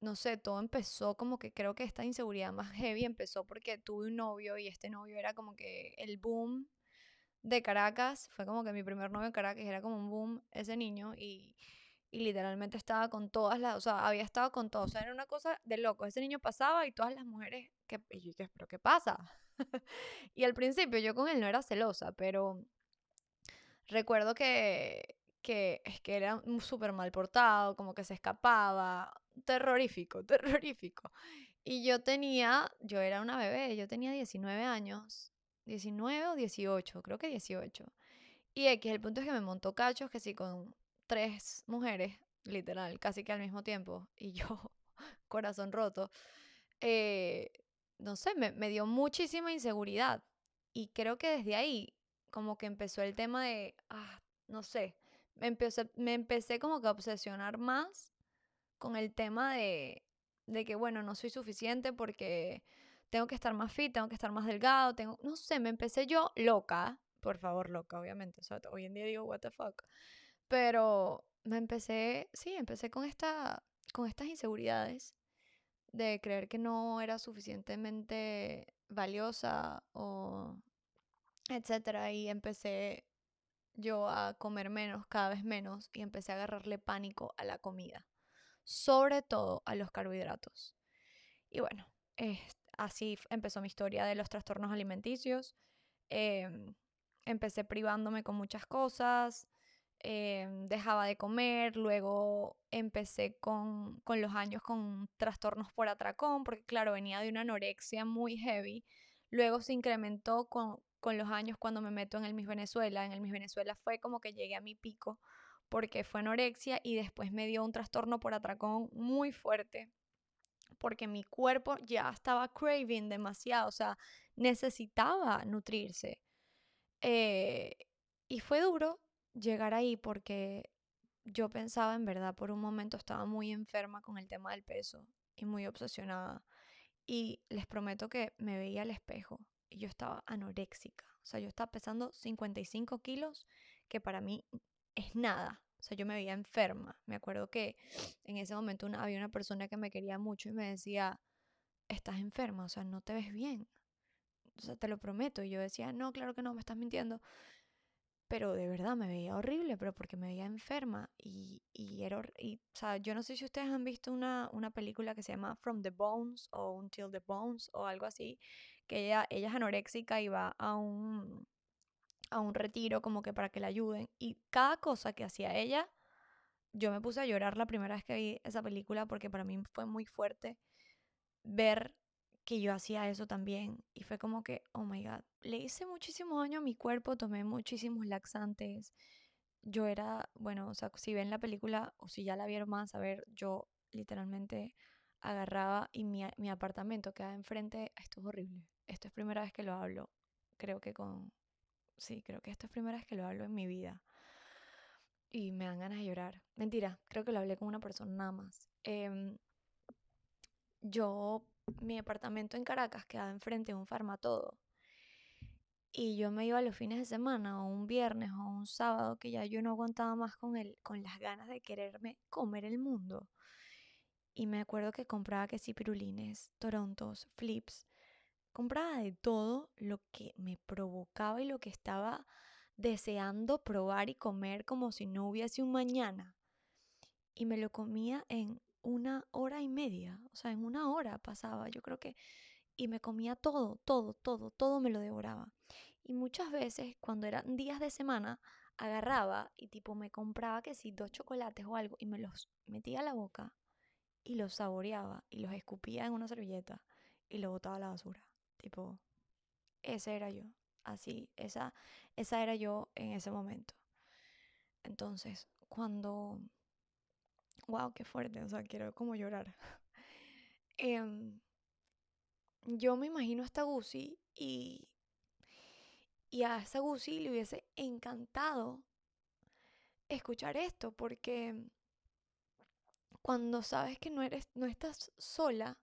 no 0.00 0.14
sé, 0.14 0.36
todo 0.36 0.60
empezó 0.60 1.16
como 1.16 1.38
que 1.38 1.52
creo 1.52 1.74
que 1.74 1.84
esta 1.84 2.04
inseguridad 2.04 2.52
más 2.52 2.70
heavy 2.76 3.04
empezó 3.04 3.44
porque 3.44 3.78
tuve 3.78 4.06
un 4.06 4.16
novio 4.16 4.56
y 4.58 4.68
este 4.68 4.88
novio 4.90 5.18
era 5.18 5.34
como 5.34 5.56
que 5.56 5.94
el 5.98 6.16
boom 6.18 6.68
de 7.42 7.62
Caracas. 7.62 8.28
Fue 8.36 8.46
como 8.46 8.62
que 8.62 8.72
mi 8.72 8.84
primer 8.84 9.10
novio 9.10 9.26
en 9.26 9.32
Caracas 9.32 9.64
era 9.64 9.82
como 9.82 9.96
un 9.96 10.10
boom 10.10 10.42
ese 10.52 10.76
niño 10.76 11.14
y 11.16 11.56
y 12.12 12.20
literalmente 12.20 12.76
estaba 12.76 13.08
con 13.08 13.30
todas 13.30 13.58
las, 13.58 13.74
o 13.74 13.80
sea, 13.80 14.06
había 14.06 14.22
estado 14.22 14.52
con 14.52 14.68
todos, 14.68 14.86
o 14.86 14.88
sea, 14.90 15.00
era 15.00 15.12
una 15.12 15.24
cosa 15.26 15.58
de 15.64 15.78
loco. 15.78 16.04
Ese 16.04 16.20
niño 16.20 16.38
pasaba 16.38 16.86
y 16.86 16.92
todas 16.92 17.14
las 17.14 17.24
mujeres, 17.24 17.70
que, 17.86 18.02
y 18.10 18.20
yo 18.20 18.26
dije, 18.26 18.50
¿pero 18.52 18.68
qué 18.68 18.78
pasa? 18.78 19.18
y 20.34 20.44
al 20.44 20.52
principio 20.52 20.98
yo 20.98 21.14
con 21.14 21.26
él 21.28 21.40
no 21.40 21.46
era 21.46 21.62
celosa, 21.62 22.12
pero 22.12 22.62
recuerdo 23.88 24.34
que, 24.34 25.16
que 25.40 25.80
es 25.86 26.02
que 26.02 26.16
era 26.16 26.42
súper 26.60 26.92
mal 26.92 27.10
portado, 27.12 27.76
como 27.76 27.94
que 27.94 28.04
se 28.04 28.12
escapaba, 28.12 29.10
terrorífico, 29.46 30.22
terrorífico. 30.26 31.12
Y 31.64 31.82
yo 31.82 32.02
tenía, 32.02 32.70
yo 32.80 33.00
era 33.00 33.22
una 33.22 33.38
bebé, 33.38 33.74
yo 33.74 33.88
tenía 33.88 34.12
19 34.12 34.64
años, 34.64 35.32
19 35.64 36.26
o 36.26 36.34
18, 36.34 37.02
creo 37.02 37.16
que 37.16 37.28
18. 37.28 37.90
Y 38.52 38.66
X, 38.66 38.92
el 38.92 39.00
punto 39.00 39.22
es 39.22 39.26
que 39.26 39.32
me 39.32 39.40
montó 39.40 39.74
cachos 39.74 40.10
que 40.10 40.20
sí 40.20 40.34
con 40.34 40.74
tres 41.06 41.64
mujeres, 41.66 42.18
literal, 42.44 42.98
casi 43.00 43.24
que 43.24 43.32
al 43.32 43.40
mismo 43.40 43.62
tiempo, 43.62 44.08
y 44.16 44.32
yo, 44.32 44.72
corazón 45.28 45.72
roto, 45.72 46.10
eh, 46.80 47.50
no 47.98 48.16
sé, 48.16 48.34
me, 48.34 48.52
me 48.52 48.68
dio 48.68 48.86
muchísima 48.86 49.52
inseguridad. 49.52 50.22
Y 50.74 50.88
creo 50.88 51.18
que 51.18 51.28
desde 51.28 51.54
ahí, 51.54 51.94
como 52.30 52.56
que 52.56 52.66
empezó 52.66 53.02
el 53.02 53.14
tema 53.14 53.44
de, 53.44 53.74
ah, 53.90 54.22
no 54.48 54.62
sé, 54.62 54.96
me 55.36 55.46
empecé, 55.46 55.90
me 55.96 56.14
empecé 56.14 56.58
como 56.58 56.80
que 56.80 56.88
a 56.88 56.92
obsesionar 56.92 57.58
más 57.58 58.12
con 58.78 58.96
el 58.96 59.14
tema 59.14 59.54
de, 59.54 60.02
de 60.46 60.64
que, 60.64 60.74
bueno, 60.74 61.02
no 61.02 61.14
soy 61.14 61.30
suficiente 61.30 61.92
porque 61.92 62.62
tengo 63.10 63.26
que 63.26 63.34
estar 63.34 63.54
más 63.54 63.72
fit, 63.72 63.92
tengo 63.92 64.08
que 64.08 64.14
estar 64.14 64.32
más 64.32 64.46
delgado, 64.46 64.94
tengo, 64.94 65.18
no 65.22 65.36
sé, 65.36 65.60
me 65.60 65.68
empecé 65.68 66.06
yo 66.06 66.32
loca, 66.34 66.98
por 67.20 67.38
favor, 67.38 67.70
loca, 67.70 68.00
obviamente, 68.00 68.40
o 68.40 68.44
sea, 68.44 68.60
hoy 68.70 68.86
en 68.86 68.94
día 68.94 69.04
digo, 69.04 69.24
what 69.24 69.40
the 69.40 69.50
fuck, 69.50 69.82
pero 70.52 71.24
me 71.44 71.56
empecé, 71.56 72.28
sí, 72.34 72.52
empecé 72.52 72.90
con, 72.90 73.06
esta, 73.06 73.62
con 73.94 74.06
estas 74.06 74.26
inseguridades 74.26 75.14
de 75.92 76.20
creer 76.22 76.46
que 76.46 76.58
no 76.58 77.00
era 77.00 77.18
suficientemente 77.18 78.74
valiosa 78.90 79.82
o 79.94 80.54
etcétera 81.48 82.12
y 82.12 82.28
empecé 82.28 83.06
yo 83.72 84.10
a 84.10 84.34
comer 84.34 84.68
menos, 84.68 85.06
cada 85.06 85.30
vez 85.30 85.42
menos 85.42 85.88
y 85.94 86.02
empecé 86.02 86.32
a 86.32 86.34
agarrarle 86.34 86.78
pánico 86.78 87.32
a 87.38 87.44
la 87.44 87.56
comida, 87.56 88.06
sobre 88.62 89.22
todo 89.22 89.62
a 89.64 89.74
los 89.74 89.90
carbohidratos. 89.90 90.76
Y 91.48 91.60
bueno, 91.60 91.86
así 92.76 93.18
empezó 93.30 93.62
mi 93.62 93.68
historia 93.68 94.04
de 94.04 94.16
los 94.16 94.28
trastornos 94.28 94.70
alimenticios. 94.70 95.56
Em, 96.10 96.74
empecé 97.24 97.64
privándome 97.64 98.22
con 98.22 98.36
muchas 98.36 98.66
cosas, 98.66 99.48
Em, 100.04 100.66
dejaba 100.68 101.06
de 101.06 101.16
comer, 101.16 101.76
luego 101.76 102.56
empecé 102.72 103.36
con, 103.38 104.00
con, 104.00 104.20
los 104.20 104.34
años 104.34 104.60
con 104.60 105.08
trastornos 105.16 105.70
por 105.72 105.88
atracón, 105.88 106.42
porque 106.42 106.64
claro, 106.64 106.92
venía 106.92 107.20
de 107.20 107.28
una 107.28 107.42
anorexia 107.42 108.04
muy 108.04 108.36
heavy, 108.36 108.84
luego 109.30 109.60
se 109.60 109.74
incrementó 109.74 110.46
con, 110.48 110.80
con 110.98 111.18
los 111.18 111.30
años 111.30 111.56
cuando 111.56 111.80
me 111.82 111.92
meto 111.92 112.18
en 112.18 112.24
el 112.24 112.34
Miss 112.34 112.48
Venezuela, 112.48 113.04
en 113.04 113.12
el 113.12 113.20
Miss 113.20 113.30
Venezuela 113.32 113.76
fue 113.76 114.00
como 114.00 114.18
que 114.18 114.32
llegué 114.32 114.56
a 114.56 114.60
mi 114.60 114.74
pico, 114.74 115.20
porque 115.68 116.02
fue 116.02 116.20
anorexia 116.20 116.80
y 116.82 116.96
después 116.96 117.30
me 117.32 117.46
dio 117.46 117.64
un 117.64 117.72
trastorno 117.72 118.18
por 118.18 118.34
atracón 118.34 118.88
muy 118.92 119.32
fuerte 119.32 119.88
porque 120.78 121.06
mi 121.06 121.22
cuerpo 121.24 121.76
ya 121.84 122.10
estaba 122.10 122.52
craving 122.52 123.08
demasiado, 123.08 123.68
o 123.68 123.72
sea, 123.72 123.96
necesitaba 124.34 125.44
nutrirse. 125.44 126.18
Eh, 127.00 127.76
y 128.28 128.40
fue 128.40 128.60
duro 128.60 129.01
llegar 129.34 129.74
ahí 129.74 129.96
porque 129.96 130.70
yo 131.24 131.48
pensaba 131.48 131.94
en 131.94 132.04
verdad, 132.04 132.34
por 132.34 132.50
un 132.50 132.60
momento 132.60 132.96
estaba 132.96 133.26
muy 133.26 133.52
enferma 133.52 134.02
con 134.02 134.18
el 134.18 134.28
tema 134.28 134.50
del 134.52 134.62
peso 134.62 135.06
y 135.36 135.44
muy 135.44 135.66
obsesionada. 135.66 136.44
Y 137.06 137.40
les 137.48 137.66
prometo 137.66 138.08
que 138.08 138.32
me 138.38 138.58
veía 138.58 138.82
al 138.82 138.90
espejo 138.90 139.40
y 139.68 139.78
yo 139.78 139.88
estaba 139.88 140.22
anoréxica. 140.26 141.04
O 141.22 141.26
sea, 141.26 141.40
yo 141.40 141.48
estaba 141.48 141.70
pesando 141.70 142.12
55 142.12 142.98
kilos, 142.98 143.46
que 143.88 144.00
para 144.00 144.20
mí 144.20 144.44
es 144.94 145.14
nada. 145.14 145.62
O 145.80 145.82
sea, 145.82 145.96
yo 145.96 146.06
me 146.06 146.14
veía 146.14 146.32
enferma. 146.32 146.96
Me 147.06 147.16
acuerdo 147.16 147.50
que 147.50 147.76
en 148.24 148.36
ese 148.38 148.54
momento 148.54 148.88
había 148.96 149.18
una 149.18 149.30
persona 149.30 149.68
que 149.68 149.76
me 149.76 149.90
quería 149.90 150.18
mucho 150.18 150.48
y 150.48 150.52
me 150.52 150.70
decía, 150.70 151.20
estás 151.88 152.18
enferma, 152.18 152.64
o 152.64 152.68
sea, 152.68 152.84
no 152.84 153.00
te 153.00 153.14
ves 153.14 153.32
bien. 153.32 153.68
O 154.56 154.60
sea, 154.60 154.76
te 154.76 154.88
lo 154.88 154.98
prometo. 154.98 155.42
Y 155.42 155.50
yo 155.50 155.60
decía, 155.60 155.92
no, 155.92 156.12
claro 156.12 156.34
que 156.34 156.42
no, 156.42 156.54
me 156.54 156.60
estás 156.60 156.76
mintiendo. 156.76 157.20
Pero 158.32 158.54
de 158.54 158.66
verdad 158.66 158.96
me 158.96 159.08
veía 159.08 159.36
horrible, 159.36 159.76
pero 159.76 159.92
porque 159.92 160.16
me 160.16 160.28
veía 160.28 160.46
enferma. 160.46 161.10
Y, 161.18 161.60
y 161.74 162.02
era, 162.02 162.22
y, 162.38 162.54
o 162.56 162.60
sea, 162.72 162.96
yo 162.96 163.14
no 163.14 163.22
sé 163.22 163.36
si 163.36 163.44
ustedes 163.44 163.68
han 163.68 163.84
visto 163.84 164.10
una, 164.10 164.48
una 164.54 164.70
película 164.70 165.14
que 165.14 165.22
se 165.22 165.32
llama 165.32 165.54
From 165.56 165.82
the 165.82 165.90
Bones 165.90 166.48
o 166.50 166.70
Until 166.70 167.10
the 167.10 167.18
Bones 167.18 167.68
o 167.74 167.84
algo 167.84 168.06
así, 168.06 168.38
que 168.86 169.04
ella, 169.04 169.26
ella 169.28 169.48
es 169.48 169.54
anoréxica 169.54 170.22
y 170.22 170.28
va 170.28 170.56
a 170.58 170.76
un, 170.76 171.46
a 172.30 172.40
un 172.40 172.54
retiro 172.54 173.02
como 173.02 173.20
que 173.20 173.34
para 173.34 173.50
que 173.50 173.60
la 173.60 173.66
ayuden. 173.66 174.08
Y 174.18 174.38
cada 174.48 174.78
cosa 174.78 175.12
que 175.12 175.24
hacía 175.24 175.54
ella, 175.54 175.90
yo 176.72 176.90
me 176.90 177.02
puse 177.02 177.20
a 177.20 177.26
llorar 177.26 177.58
la 177.58 177.66
primera 177.66 177.96
vez 177.96 178.04
que 178.06 178.16
vi 178.16 178.40
esa 178.44 178.62
película 178.62 179.04
porque 179.04 179.28
para 179.28 179.44
mí 179.44 179.62
fue 179.72 179.84
muy 179.84 180.06
fuerte 180.06 180.56
ver 181.42 181.94
que 182.44 182.60
yo 182.60 182.72
hacía 182.72 183.08
eso 183.08 183.26
también. 183.26 183.84
Y 183.94 184.02
fue 184.04 184.18
como 184.18 184.42
que, 184.42 184.62
oh 184.72 184.84
my 184.84 185.04
god, 185.04 185.22
le 185.42 185.58
hice 185.58 185.86
muchísimo 185.86 186.40
daño 186.40 186.58
a 186.58 186.62
mi 186.62 186.74
cuerpo, 186.74 187.16
tomé 187.16 187.44
muchísimos 187.44 188.06
laxantes. 188.06 188.92
Yo 189.62 189.86
era, 189.86 190.28
bueno, 190.34 190.68
o 190.68 190.74
sea, 190.74 190.90
si 190.96 191.14
ven 191.14 191.30
la 191.30 191.38
película 191.38 191.94
o 191.98 192.08
si 192.08 192.24
ya 192.24 192.36
la 192.36 192.46
vieron 192.46 192.68
más, 192.70 192.94
a 192.94 192.98
ver, 192.98 193.24
yo 193.32 193.68
literalmente 193.92 194.74
agarraba 195.20 195.88
y 195.92 196.04
mi, 196.04 196.24
mi 196.36 196.50
apartamento 196.50 197.14
quedaba 197.14 197.34
enfrente. 197.34 197.92
Esto 197.96 198.20
es 198.20 198.26
horrible. 198.26 198.66
Esto 198.88 199.08
es 199.08 199.14
primera 199.14 199.42
vez 199.42 199.52
que 199.52 199.62
lo 199.62 199.74
hablo. 199.74 200.10
Creo 200.56 200.80
que 200.80 200.92
con, 200.92 201.32
sí, 201.96 202.22
creo 202.22 202.40
que 202.40 202.50
esto 202.50 202.66
es 202.66 202.72
primera 202.72 202.98
vez 202.98 203.06
que 203.06 203.16
lo 203.16 203.26
hablo 203.26 203.44
en 203.44 203.54
mi 203.54 203.66
vida. 203.66 204.00
Y 205.30 205.52
me 205.52 205.64
dan 205.64 205.78
ganas 205.78 205.98
de 205.98 206.04
llorar. 206.04 206.42
Mentira, 206.56 207.00
creo 207.08 207.24
que 207.24 207.32
lo 207.32 207.38
hablé 207.38 207.56
con 207.56 207.68
una 207.68 207.80
persona 207.80 208.12
nada 208.12 208.32
más. 208.32 208.68
Em, 208.82 209.38
yo, 210.82 211.46
mi 211.80 211.98
apartamento 211.98 212.56
en 212.56 212.64
Caracas 212.64 213.06
quedaba 213.06 213.30
enfrente 213.30 213.72
de 213.72 213.78
un 213.78 213.86
farmatodo. 213.86 214.58
Y 215.94 216.16
yo 216.16 216.30
me 216.30 216.46
iba 216.46 216.62
los 216.62 216.76
fines 216.76 216.98
de 216.98 217.04
semana, 217.04 217.62
o 217.62 217.66
un 217.66 217.86
viernes, 217.86 218.30
o 218.32 218.48
un 218.48 218.66
sábado, 218.66 219.16
que 219.16 219.30
ya 219.30 219.44
yo 219.44 219.60
no 219.60 219.70
aguantaba 219.70 220.16
más 220.16 220.36
con, 220.36 220.56
el, 220.56 220.78
con 220.82 221.02
las 221.02 221.18
ganas 221.18 221.48
de 221.48 221.60
quererme 221.60 222.18
comer 222.30 222.64
el 222.64 222.78
mundo. 222.78 223.28
Y 224.34 224.46
me 224.46 224.60
acuerdo 224.60 224.92
que 224.92 225.06
compraba 225.06 225.46
que 225.48 225.58
sí 225.58 225.74
pirulines, 225.74 226.50
torontos, 226.58 227.28
flips, 227.36 227.86
compraba 228.54 228.98
de 228.98 229.12
todo 229.12 229.70
lo 229.76 230.00
que 230.12 230.32
me 230.36 230.56
provocaba 230.64 231.42
y 231.42 231.46
lo 231.46 231.58
que 231.58 231.68
estaba 231.68 232.26
deseando 232.76 233.62
probar 233.62 234.08
y 234.08 234.14
comer 234.14 234.64
como 234.64 234.92
si 234.92 235.06
no 235.06 235.28
hubiese 235.28 235.62
un 235.62 235.72
mañana. 235.72 236.36
Y 237.34 237.44
me 237.44 237.58
lo 237.58 237.68
comía 237.68 238.24
en 238.30 238.62
una 238.82 239.26
hora 239.30 239.62
y 239.62 239.68
media, 239.68 240.20
o 240.32 240.36
sea, 240.36 240.50
en 240.52 240.64
una 240.64 240.90
hora 240.90 241.18
pasaba, 241.18 241.68
yo 241.68 241.82
creo 241.82 241.98
que, 241.98 242.16
y 242.76 242.88
me 242.88 243.00
comía 243.00 243.36
todo, 243.36 243.78
todo, 243.84 244.14
todo, 244.14 244.50
todo 244.50 244.80
me 244.80 244.90
lo 244.90 245.00
devoraba. 245.00 245.52
Y 246.04 246.14
muchas 246.14 246.50
veces, 246.50 246.96
cuando 247.00 247.26
eran 247.26 247.56
días 247.56 247.80
de 247.80 247.90
semana, 247.90 248.40
agarraba 248.76 249.52
y 249.56 249.68
tipo 249.68 249.94
me 249.94 250.10
compraba 250.10 250.62
que 250.62 250.74
si 250.74 250.90
dos 250.90 251.12
chocolates 251.12 251.66
o 251.66 251.76
algo 251.76 251.96
y 252.00 252.06
me 252.06 252.18
los 252.18 252.48
metía 252.66 253.00
a 253.00 253.04
la 253.04 253.12
boca 253.12 253.54
y 254.24 254.34
los 254.36 254.54
saboreaba 254.54 255.24
y 255.30 255.38
los 255.38 255.52
escupía 255.52 256.06
en 256.06 256.12
una 256.12 256.28
servilleta 256.28 256.82
y 257.28 257.38
lo 257.38 257.50
botaba 257.50 257.76
a 257.76 257.80
la 257.80 257.88
basura. 257.88 258.26
Tipo, 258.56 258.98
ese 259.82 260.16
era 260.16 260.30
yo. 260.30 260.44
Así, 260.84 261.30
esa, 261.36 261.74
esa 262.16 262.42
era 262.42 262.54
yo 262.54 262.90
en 262.94 263.12
ese 263.12 263.30
momento. 263.30 263.74
Entonces, 264.82 265.46
cuando... 265.68 266.40
Wow, 267.66 267.92
qué 267.92 268.04
fuerte, 268.04 268.42
o 268.42 268.48
sea, 268.48 268.62
quiero 268.62 268.92
como 268.94 269.14
llorar. 269.14 269.54
Em, 270.78 271.38
yo 272.64 272.96
me 272.96 273.06
imagino 273.06 273.42
a 273.42 273.46
esta 273.46 273.62
Gucci 273.62 274.18
y, 274.34 274.88
y 276.30 276.42
a 276.42 276.58
esta 276.58 276.80
Gucci 276.80 277.20
le 277.20 277.30
hubiese 277.30 277.64
encantado 277.76 278.80
escuchar 280.08 280.56
esto 280.56 280.90
porque 280.90 281.54
cuando 283.20 283.62
sabes 283.62 283.98
que 283.98 284.10
no 284.10 284.22
eres 284.22 284.48
no 284.54 284.66
estás 284.66 285.12
sola 285.18 285.78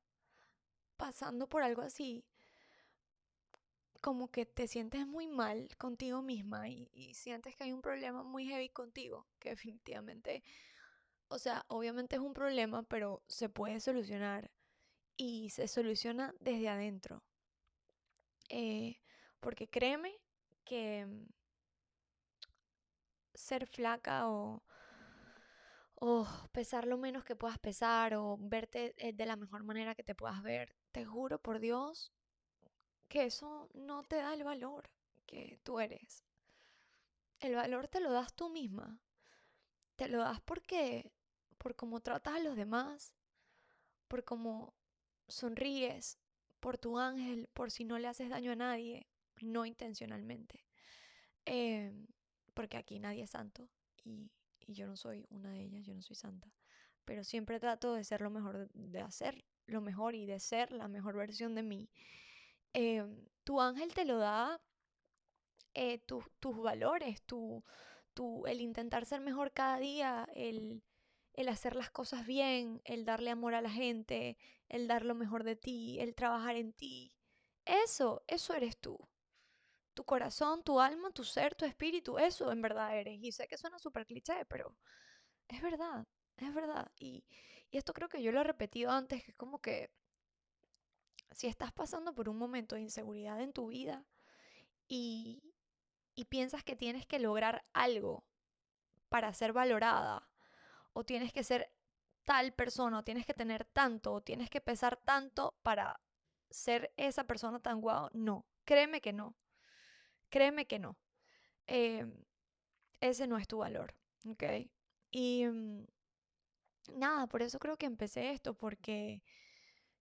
pasando 0.98 1.48
por 1.48 1.64
algo 1.64 1.82
así 1.82 2.26
como 4.02 4.32
que 4.32 4.46
te 4.46 4.68
sientes 4.68 5.06
muy 5.06 5.28
mal 5.28 5.70
contigo 5.78 6.22
misma 6.22 6.70
y, 6.70 7.14
sientes 7.14 7.56
que 7.56 7.66
hay 7.66 7.72
un 7.74 7.82
problema 7.82 8.24
muy 8.24 8.48
heavy 8.48 8.70
contigo, 8.70 9.28
que 9.40 9.50
definitivamente, 9.50 10.44
o 11.30 11.40
sea, 11.40 11.66
obviamente 11.68 12.16
es 12.16 12.22
un 12.22 12.34
problema, 12.34 12.84
pero 12.84 13.24
se 13.28 13.50
puede 13.50 13.80
solucionar 13.80 14.52
y 15.18 15.50
se 15.52 15.68
soluciona 15.68 16.34
desde 16.40 16.70
adentro. 16.70 17.24
Eh, 18.50 19.00
porque 19.40 19.70
créeme 19.70 20.14
que 20.66 21.06
mm, 21.06 21.26
ser 23.34 23.68
flaca 23.68 24.28
o, 24.30 24.64
o 25.96 26.28
pesar 26.52 26.88
lo 26.88 26.98
menos 26.98 27.24
que 27.24 27.36
puedas 27.36 27.60
pesar 27.60 28.16
o 28.16 28.38
verte 28.40 28.96
eh, 28.98 29.14
de 29.14 29.26
la 29.26 29.36
mejor 29.36 29.64
manera 29.64 29.96
que 29.96 30.04
te 30.04 30.16
puedas 30.16 30.42
ver, 30.44 30.76
te 30.92 31.06
juro 31.06 31.40
por 31.42 31.60
Dios 31.60 32.12
que 33.08 33.26
eso 33.26 33.70
no 33.74 34.04
te 34.04 34.18
da 34.18 34.34
el 34.34 34.44
valor 34.44 34.90
que 35.26 35.60
tú 35.64 35.80
eres. 35.80 36.24
El 37.40 37.56
valor 37.56 37.88
te 37.88 38.00
lo 38.00 38.12
das 38.12 38.34
tú 38.34 38.50
misma. 38.50 39.00
Te 39.96 40.08
lo 40.08 40.20
das 40.20 40.42
porque, 40.42 41.12
por 41.60 41.76
cómo 41.76 42.00
tratas 42.00 42.36
a 42.36 42.40
los 42.40 42.56
demás, 42.56 43.14
por 44.08 44.24
cómo 44.24 44.74
sonríes, 45.28 46.18
por 46.60 46.78
tu 46.78 46.98
ángel, 46.98 47.48
por 47.54 47.70
si 47.70 47.86
no 47.86 48.00
le 48.00 48.08
haces 48.08 48.30
daño 48.30 48.52
a 48.52 48.56
nadie, 48.56 49.08
no 49.42 49.66
intencionalmente. 49.66 50.66
Em, 51.46 52.08
porque 52.54 52.78
aquí 52.78 53.00
nadie 53.00 53.24
es 53.24 53.32
santo 53.32 53.70
y, 54.04 54.32
yo 54.68 54.86
no 54.86 54.96
soy 54.96 55.26
una 55.32 55.52
de 55.52 55.64
ellas, 55.64 55.84
yo 55.84 55.96
no 55.96 56.02
soy 56.04 56.16
santa. 56.16 56.54
Pero 57.04 57.24
siempre 57.24 57.60
trato 57.60 57.94
de 57.96 58.04
ser 58.04 58.22
lo 58.22 58.30
mejor, 58.30 58.70
de 58.74 59.02
hacer 59.02 59.44
lo 59.66 59.82
mejor 59.82 60.14
y 60.14 60.28
de 60.28 60.40
ser 60.40 60.72
la 60.72 60.88
mejor 60.88 61.16
versión 61.16 61.56
de 61.56 61.64
mí. 61.64 61.90
Em, 62.74 63.26
tu 63.44 63.60
ángel 63.62 63.92
te 63.96 64.06
lo 64.06 64.20
da 64.20 64.62
eh, 65.74 66.00
tus 66.00 66.58
valores, 66.62 67.22
tu, 67.24 67.64
el 68.46 68.62
intentar 68.62 69.06
ser 69.06 69.22
mejor 69.22 69.52
cada 69.54 69.80
día, 69.80 70.28
el, 70.36 70.84
el 71.40 71.50
hacer 71.50 71.76
las 71.76 71.90
cosas 71.92 72.26
bien, 72.26 72.82
el 72.86 73.06
darle 73.06 73.32
amor 73.32 73.56
a 73.56 73.62
la 73.62 73.70
gente, 73.70 74.38
el 74.68 74.88
dar 74.88 75.06
lo 75.06 75.16
mejor 75.16 75.44
de 75.44 75.56
ti, 75.56 76.00
el 76.00 76.16
trabajar 76.16 76.56
en 76.56 76.74
ti. 76.74 77.14
Eso, 77.66 78.24
eso 78.28 78.54
eres 78.54 78.78
tú. 78.78 78.98
Tu 79.94 80.04
corazón, 80.04 80.64
tu 80.64 80.80
alma, 80.80 81.12
tu 81.12 81.24
ser, 81.24 81.56
tu 81.56 81.66
espíritu, 81.66 82.18
eso 82.20 82.52
en 82.52 82.62
verdad 82.62 82.98
eres. 82.98 83.20
Y 83.22 83.32
sé 83.32 83.48
que 83.48 83.58
suena 83.58 83.80
súper 83.80 84.06
cliché, 84.06 84.46
pero 84.46 84.76
es 85.48 85.62
verdad, 85.62 86.06
es 86.38 86.54
verdad. 86.54 86.92
Y, 86.98 87.26
y 87.72 87.78
esto 87.78 87.94
creo 87.94 88.10
que 88.10 88.22
yo 88.22 88.32
lo 88.32 88.42
he 88.42 88.44
repetido 88.44 88.92
antes, 88.92 89.24
que 89.24 89.32
es 89.32 89.38
como 89.38 89.60
que 89.62 89.92
si 91.32 91.48
estás 91.48 91.72
pasando 91.72 92.14
por 92.14 92.30
un 92.30 92.38
momento 92.38 92.76
de 92.76 92.82
inseguridad 92.82 93.42
en 93.42 93.54
tu 93.54 93.68
vida 93.68 94.06
y, 94.88 95.44
piensas 96.28 96.64
que 96.64 96.76
tienes 96.76 97.08
que 97.08 97.18
lograr 97.18 97.66
algo 97.74 98.26
para 99.08 99.34
ser 99.34 99.54
valorada, 99.54 100.29
o 100.94 101.04
tienes 101.04 101.34
que 101.34 101.44
ser 101.44 101.72
tal 102.26 102.54
persona, 102.54 103.00
o 103.00 103.04
tienes 103.04 103.26
que 103.26 103.34
tener 103.34 103.66
tanto, 103.66 104.14
o 104.14 104.22
tienes 104.22 104.50
que 104.50 104.62
pesar 104.62 104.98
tanto 104.98 105.58
para 105.64 106.00
ser 106.50 106.94
esa 106.98 107.26
persona 107.26 107.60
tan 107.60 107.82
guau, 107.82 108.10
no, 108.14 108.46
créeme 108.66 109.02
que 109.02 109.14
no, 109.14 109.36
créeme 110.30 110.66
que 110.68 110.80
no. 110.80 110.98
Em, 111.68 112.14
ese 113.02 113.28
no 113.28 113.38
es 113.38 113.48
tu 113.48 113.60
valor, 113.60 113.96
¿ok? 114.28 114.44
Y 115.12 115.46
mm, 115.46 115.86
nada, 116.96 117.28
por 117.28 117.42
eso 117.42 117.60
creo 117.60 117.78
que 117.78 117.86
empecé 117.86 118.32
esto, 118.32 118.54
porque 118.56 119.22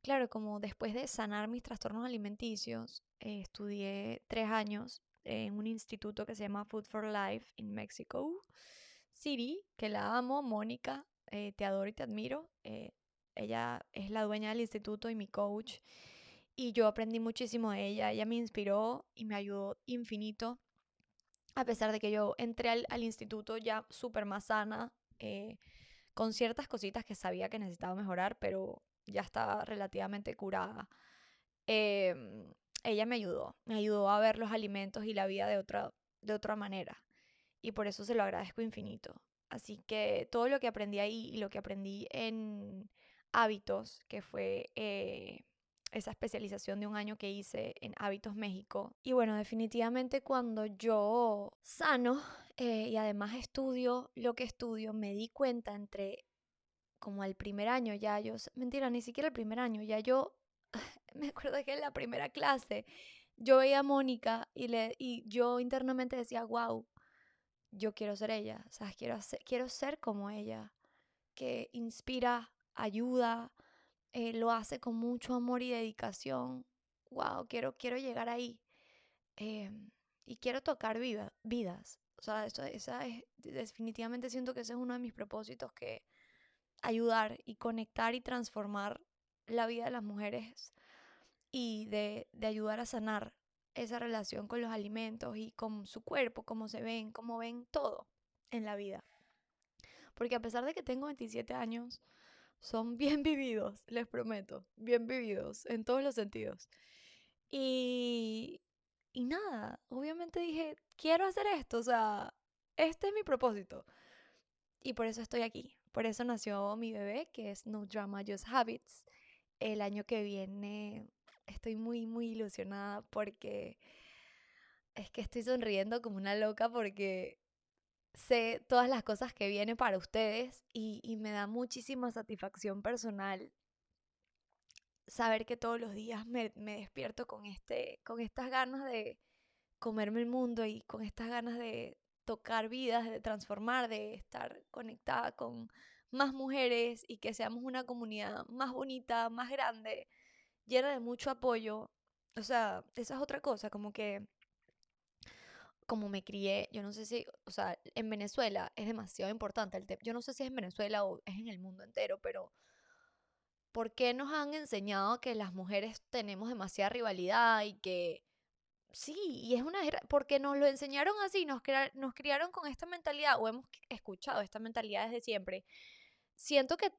Claro, 0.03 0.29
como 0.31 0.61
después 0.61 0.95
de 0.95 1.07
sanar 1.07 1.49
mis 1.49 1.63
trastornos 1.63 2.05
alimenticios, 2.05 3.03
eh, 3.21 3.41
estudié 3.41 4.23
tres 4.29 4.49
años 4.49 5.03
en 5.25 5.59
un 5.59 5.67
instituto 5.67 6.25
que 6.25 6.35
se 6.35 6.45
llama 6.45 6.65
Food 6.65 6.85
for 6.85 7.05
Life 7.05 7.47
en 7.57 7.75
México. 7.75 8.45
Siri, 9.19 9.65
que 9.77 9.89
la 9.89 10.17
amo, 10.17 10.43
Mónica, 10.43 11.05
eh, 11.33 11.53
te 11.53 11.65
adoro 11.65 11.89
y 11.89 11.93
te 11.93 12.05
admiro. 12.05 12.49
Eh, 12.63 12.93
ella 13.35 13.85
es 13.93 14.11
la 14.11 14.23
dueña 14.23 14.51
del 14.51 14.61
instituto 14.61 15.11
y 15.11 15.17
mi 15.17 15.27
coach. 15.27 15.81
Y 16.55 16.73
yo 16.73 16.87
aprendí 16.87 17.19
muchísimo 17.19 17.73
de 17.73 17.87
ella. 17.89 18.13
Ella 18.13 18.27
me 18.27 18.37
inspiró 18.37 19.07
y 19.15 19.25
me 19.25 19.35
ayudó 19.35 19.77
infinito. 19.87 20.61
A 21.57 21.65
pesar 21.65 21.91
de 21.91 21.99
que 21.99 22.13
yo 22.13 22.37
entré 22.39 22.71
al, 22.71 23.03
instituto 23.03 23.57
ya 23.57 23.85
súper 23.91 24.25
más 24.25 24.45
sana, 24.45 24.93
eh, 25.19 25.59
con 26.15 26.33
ciertas 26.33 26.69
cositas 26.69 27.05
que 27.05 27.17
sabía 27.17 27.49
que 27.49 27.59
necesitaba 27.59 27.97
mejorar, 27.97 28.39
pero 28.39 28.83
ya 29.07 29.23
estaba 29.23 29.65
relativamente 29.65 30.35
curada. 30.35 30.89
Em, 31.67 32.55
ella 32.85 33.07
me 33.07 33.17
ayudó, 33.17 33.57
me 33.65 33.75
ayudó 33.75 34.09
a 34.11 34.21
ver 34.21 34.39
los 34.39 34.53
alimentos 34.53 35.05
y 35.05 35.15
la 35.15 35.27
vida 35.27 35.49
de 35.49 35.59
otra, 35.59 35.93
de 36.21 36.35
otra 36.35 36.57
manera. 36.57 37.03
Y 37.61 37.73
por 37.73 37.87
eso 37.87 38.05
se 38.05 38.15
lo 38.15 38.23
agradezco 38.23 38.63
infinito. 38.63 39.15
Así 39.49 39.79
que 39.87 40.29
todo 40.31 40.49
lo 40.49 40.61
que 40.61 40.69
aprendí 40.69 40.99
ahí 40.99 41.31
y 41.33 41.39
lo 41.39 41.51
que 41.51 41.59
aprendí 41.59 42.07
en 42.11 42.91
hábitos, 43.33 44.01
que 44.09 44.23
fue 44.23 44.71
eh, 44.77 45.45
esa 45.93 46.11
especialización 46.11 46.81
de 46.81 46.87
un 46.87 46.97
año 46.97 47.17
que 47.17 47.31
hice 47.31 47.75
en 47.81 47.95
Hábitos 47.97 48.35
México. 48.35 48.95
Y 49.03 49.13
bueno, 49.13 49.37
definitivamente 49.37 50.23
cuando 50.23 50.67
yo 50.67 51.53
sano 51.63 52.21
eh, 52.57 52.89
y 52.89 52.97
además 52.97 53.35
estudio 53.35 54.11
lo 54.15 54.35
que 54.35 54.45
estudio, 54.45 54.93
me 54.93 55.15
di 55.15 55.29
cuenta 55.29 55.75
entre 55.75 56.25
como 56.99 57.23
al 57.23 57.35
primer 57.37 57.69
año 57.69 57.95
ya 57.95 58.19
yo, 58.21 58.35
mentira, 58.55 58.91
ni 58.91 59.03
siquiera 59.03 59.29
el 59.29 59.33
primer 59.33 59.61
año, 59.61 59.83
ya 59.83 60.01
yo, 60.01 60.35
me 61.15 61.29
acuerdo 61.29 61.65
que 61.65 61.75
en 61.75 61.81
la 61.81 61.93
primera 61.93 62.29
clase 62.29 62.85
yo 63.37 63.59
veía 63.59 63.81
a 63.81 63.83
Mónica 63.85 64.49
y, 64.55 64.69
le, 64.69 64.95
y 64.99 65.23
yo 65.29 65.61
internamente 65.61 66.17
decía, 66.17 66.45
wow, 66.45 66.87
yo 67.71 67.95
quiero 67.95 68.17
ser 68.17 68.31
ella, 68.31 68.65
o 68.81 68.85
quiero, 68.97 69.19
quiero 69.45 69.69
ser 69.69 69.99
como 69.99 70.31
ella, 70.31 70.73
que 71.35 71.71
inspira, 71.73 72.53
ayuda, 72.75 73.53
eh, 74.13 74.33
lo 74.33 74.51
hace 74.51 74.81
con 74.81 74.97
mucho 74.97 75.35
amor 75.35 75.63
y 75.63 75.71
dedicación. 75.71 76.67
Wow, 77.11 77.47
quiero, 77.49 77.77
quiero 77.77 77.97
llegar 77.99 78.29
ahí. 78.29 78.61
Em, 79.37 79.91
y 80.27 80.37
quiero 80.37 80.63
tocar 80.63 80.99
vidas. 80.99 82.01
O 82.17 82.23
sea, 82.23 82.45
eso, 82.47 82.65
esa 82.65 83.07
es, 83.07 83.25
definitivamente 83.39 84.31
siento 84.31 84.53
que 84.55 84.61
ese 84.61 84.73
es 84.73 84.79
uno 84.79 84.95
de 84.95 85.01
mis 85.01 85.13
propósitos, 85.13 85.73
que 85.73 86.03
ayudar 86.83 87.39
y 87.45 87.57
conectar 87.57 88.15
y 88.15 88.21
transformar 88.21 89.01
la 89.47 89.67
vida 89.67 89.85
de 89.85 89.91
las 89.93 90.03
mujeres 90.03 90.75
y 91.53 91.87
de, 91.87 92.29
de 92.33 92.47
ayudar 92.47 92.81
a 92.81 92.87
sanar 92.87 93.33
esa 93.83 93.99
relación 93.99 94.49
con 94.49 94.61
los 94.61 94.71
alimentos 94.71 95.37
y 95.37 95.53
con 95.53 95.87
su 95.87 96.03
cuerpo, 96.03 96.43
cómo 96.43 96.69
se 96.69 96.83
ven, 96.83 97.13
cómo 97.13 97.39
ven 97.39 97.67
todo 97.71 98.07
en 98.51 98.65
la 98.65 98.77
vida. 98.77 99.05
Porque 100.15 100.35
a 100.35 100.41
pesar 100.41 100.65
de 100.65 100.75
que 100.75 100.83
tengo 100.83 101.07
27 101.07 101.55
años, 101.55 102.03
son 102.61 102.97
bien 102.97 103.23
vividos, 103.23 103.85
les 103.87 104.07
prometo, 104.07 104.67
bien 104.77 105.07
vividos 105.07 105.67
en 105.67 105.85
todos 105.85 106.03
los 106.03 106.15
sentidos. 106.15 106.69
Y, 107.51 108.61
y 109.13 109.25
nada, 109.25 109.81
obviamente 109.89 110.41
dije, 110.41 110.77
quiero 110.97 111.27
hacer 111.27 111.47
esto, 111.47 111.79
o 111.79 111.83
sea, 111.83 112.35
este 112.77 113.09
es 113.09 113.15
mi 113.15 113.23
propósito. 113.23 113.85
Y 114.83 114.95
por 114.95 115.07
eso 115.07 115.21
estoy 115.23 115.43
aquí. 115.43 115.77
Por 115.93 116.07
eso 116.07 116.25
nació 116.25 116.77
mi 116.77 116.93
bebé, 116.93 117.29
que 117.33 117.51
es 117.51 117.67
No 117.67 117.87
Drama, 117.87 118.23
Just 118.27 118.47
Habits. 118.49 119.07
El 119.59 119.81
año 119.81 120.05
que 120.05 120.23
viene 120.23 121.09
estoy 121.49 121.77
muy, 121.77 122.07
muy 122.07 122.33
ilusionada 122.33 123.03
porque 123.11 123.79
es 124.95 125.11
que 125.11 125.21
estoy 125.21 125.43
sonriendo 125.43 126.03
como 126.03 126.17
una 126.17 126.35
loca 126.35 126.69
porque 126.69 127.39
sé 128.15 128.65
todas 128.69 128.89
las 128.89 129.03
cosas 129.03 129.33
que 129.33 129.49
vienen 129.49 129.77
para 129.77 129.99
ustedes 129.99 130.65
y, 130.73 131.17
me 131.21 131.31
da 131.31 131.47
muchísima 131.47 132.13
satisfacción 132.13 132.83
personal 132.83 133.53
saber 135.07 135.47
que 135.47 135.57
todos 135.57 135.81
los 135.81 135.95
días 135.95 136.27
me, 136.27 136.51
despierto 136.55 137.27
con, 137.27 137.47
este, 137.47 138.01
con 138.05 138.21
estas 138.21 138.51
ganas 138.51 138.85
de 138.85 139.19
comerme 139.79 140.21
el 140.21 140.27
mundo 140.27 140.67
y 140.67 140.83
con 140.83 141.03
estas 141.03 141.29
ganas 141.29 141.59
de 141.59 141.97
tocar 142.25 142.69
vidas, 142.69 143.09
de 143.09 143.21
transformar, 143.21 143.89
de 143.89 144.15
estar 144.15 144.63
conectada 144.71 145.33
con 145.33 145.71
más 146.11 146.33
mujeres 146.33 147.05
y 147.07 147.19
que 147.19 147.35
seamos 147.35 147.63
una 147.63 147.85
comunidad 147.85 148.47
más 148.49 148.73
bonita, 148.73 149.31
más 149.31 149.51
grande, 149.51 150.09
llena 150.69 150.91
de 150.91 151.01
mucho 151.01 151.31
apoyo. 151.31 151.91
O 152.37 152.43
sea, 152.43 152.85
esa 152.95 153.15
es 153.15 153.21
otra 153.21 153.41
cosa, 153.41 153.71
como 153.71 153.93
que 153.93 154.27
como 155.89 156.11
me 156.11 156.23
crié, 156.23 156.69
yo 156.71 156.83
no 156.83 156.93
sé 156.93 157.07
si, 157.07 157.27
o 157.47 157.51
sea, 157.51 157.79
en 157.95 158.11
Venezuela 158.11 158.71
es 158.77 158.87
demasiado 158.87 159.31
importante 159.33 159.79
el 159.79 159.87
tema. 159.87 160.01
Yo 160.05 160.13
no 160.13 160.21
sé 160.21 160.35
si 160.35 160.43
es 160.43 160.49
en 160.49 160.55
Venezuela 160.55 161.05
o 161.05 161.19
es 161.25 161.35
en 161.37 161.49
el 161.49 161.59
mundo 161.59 161.83
entero, 161.83 162.21
pero 162.21 162.53
¿por 163.73 163.95
qué 163.95 164.13
nos 164.13 164.31
han 164.33 164.53
enseñado 164.53 165.19
que 165.23 165.35
las 165.35 165.55
mujeres 165.55 166.03
tenemos 166.11 166.51
demasiada 166.51 166.91
rivalidad 166.91 167.63
y 167.65 167.75
que 167.75 168.23
sí, 168.93 169.17
y 169.17 169.55
es 169.55 169.63
una 169.63 169.79
porque 170.09 170.39
nos 170.39 170.59
lo 170.59 170.67
enseñaron 170.67 171.15
así, 171.25 171.47
nos, 171.47 171.63
nos 171.95 172.15
criaron 172.15 172.53
con 172.53 172.67
esta 172.67 172.85
mentalidad 172.85 173.41
o 173.41 173.49
hemos 173.49 173.65
escuchado 173.89 174.43
esta 174.43 174.59
mentalidad 174.59 175.07
desde 175.07 175.23
siempre. 175.23 175.65
Siento 176.35 176.77
que 176.77 176.93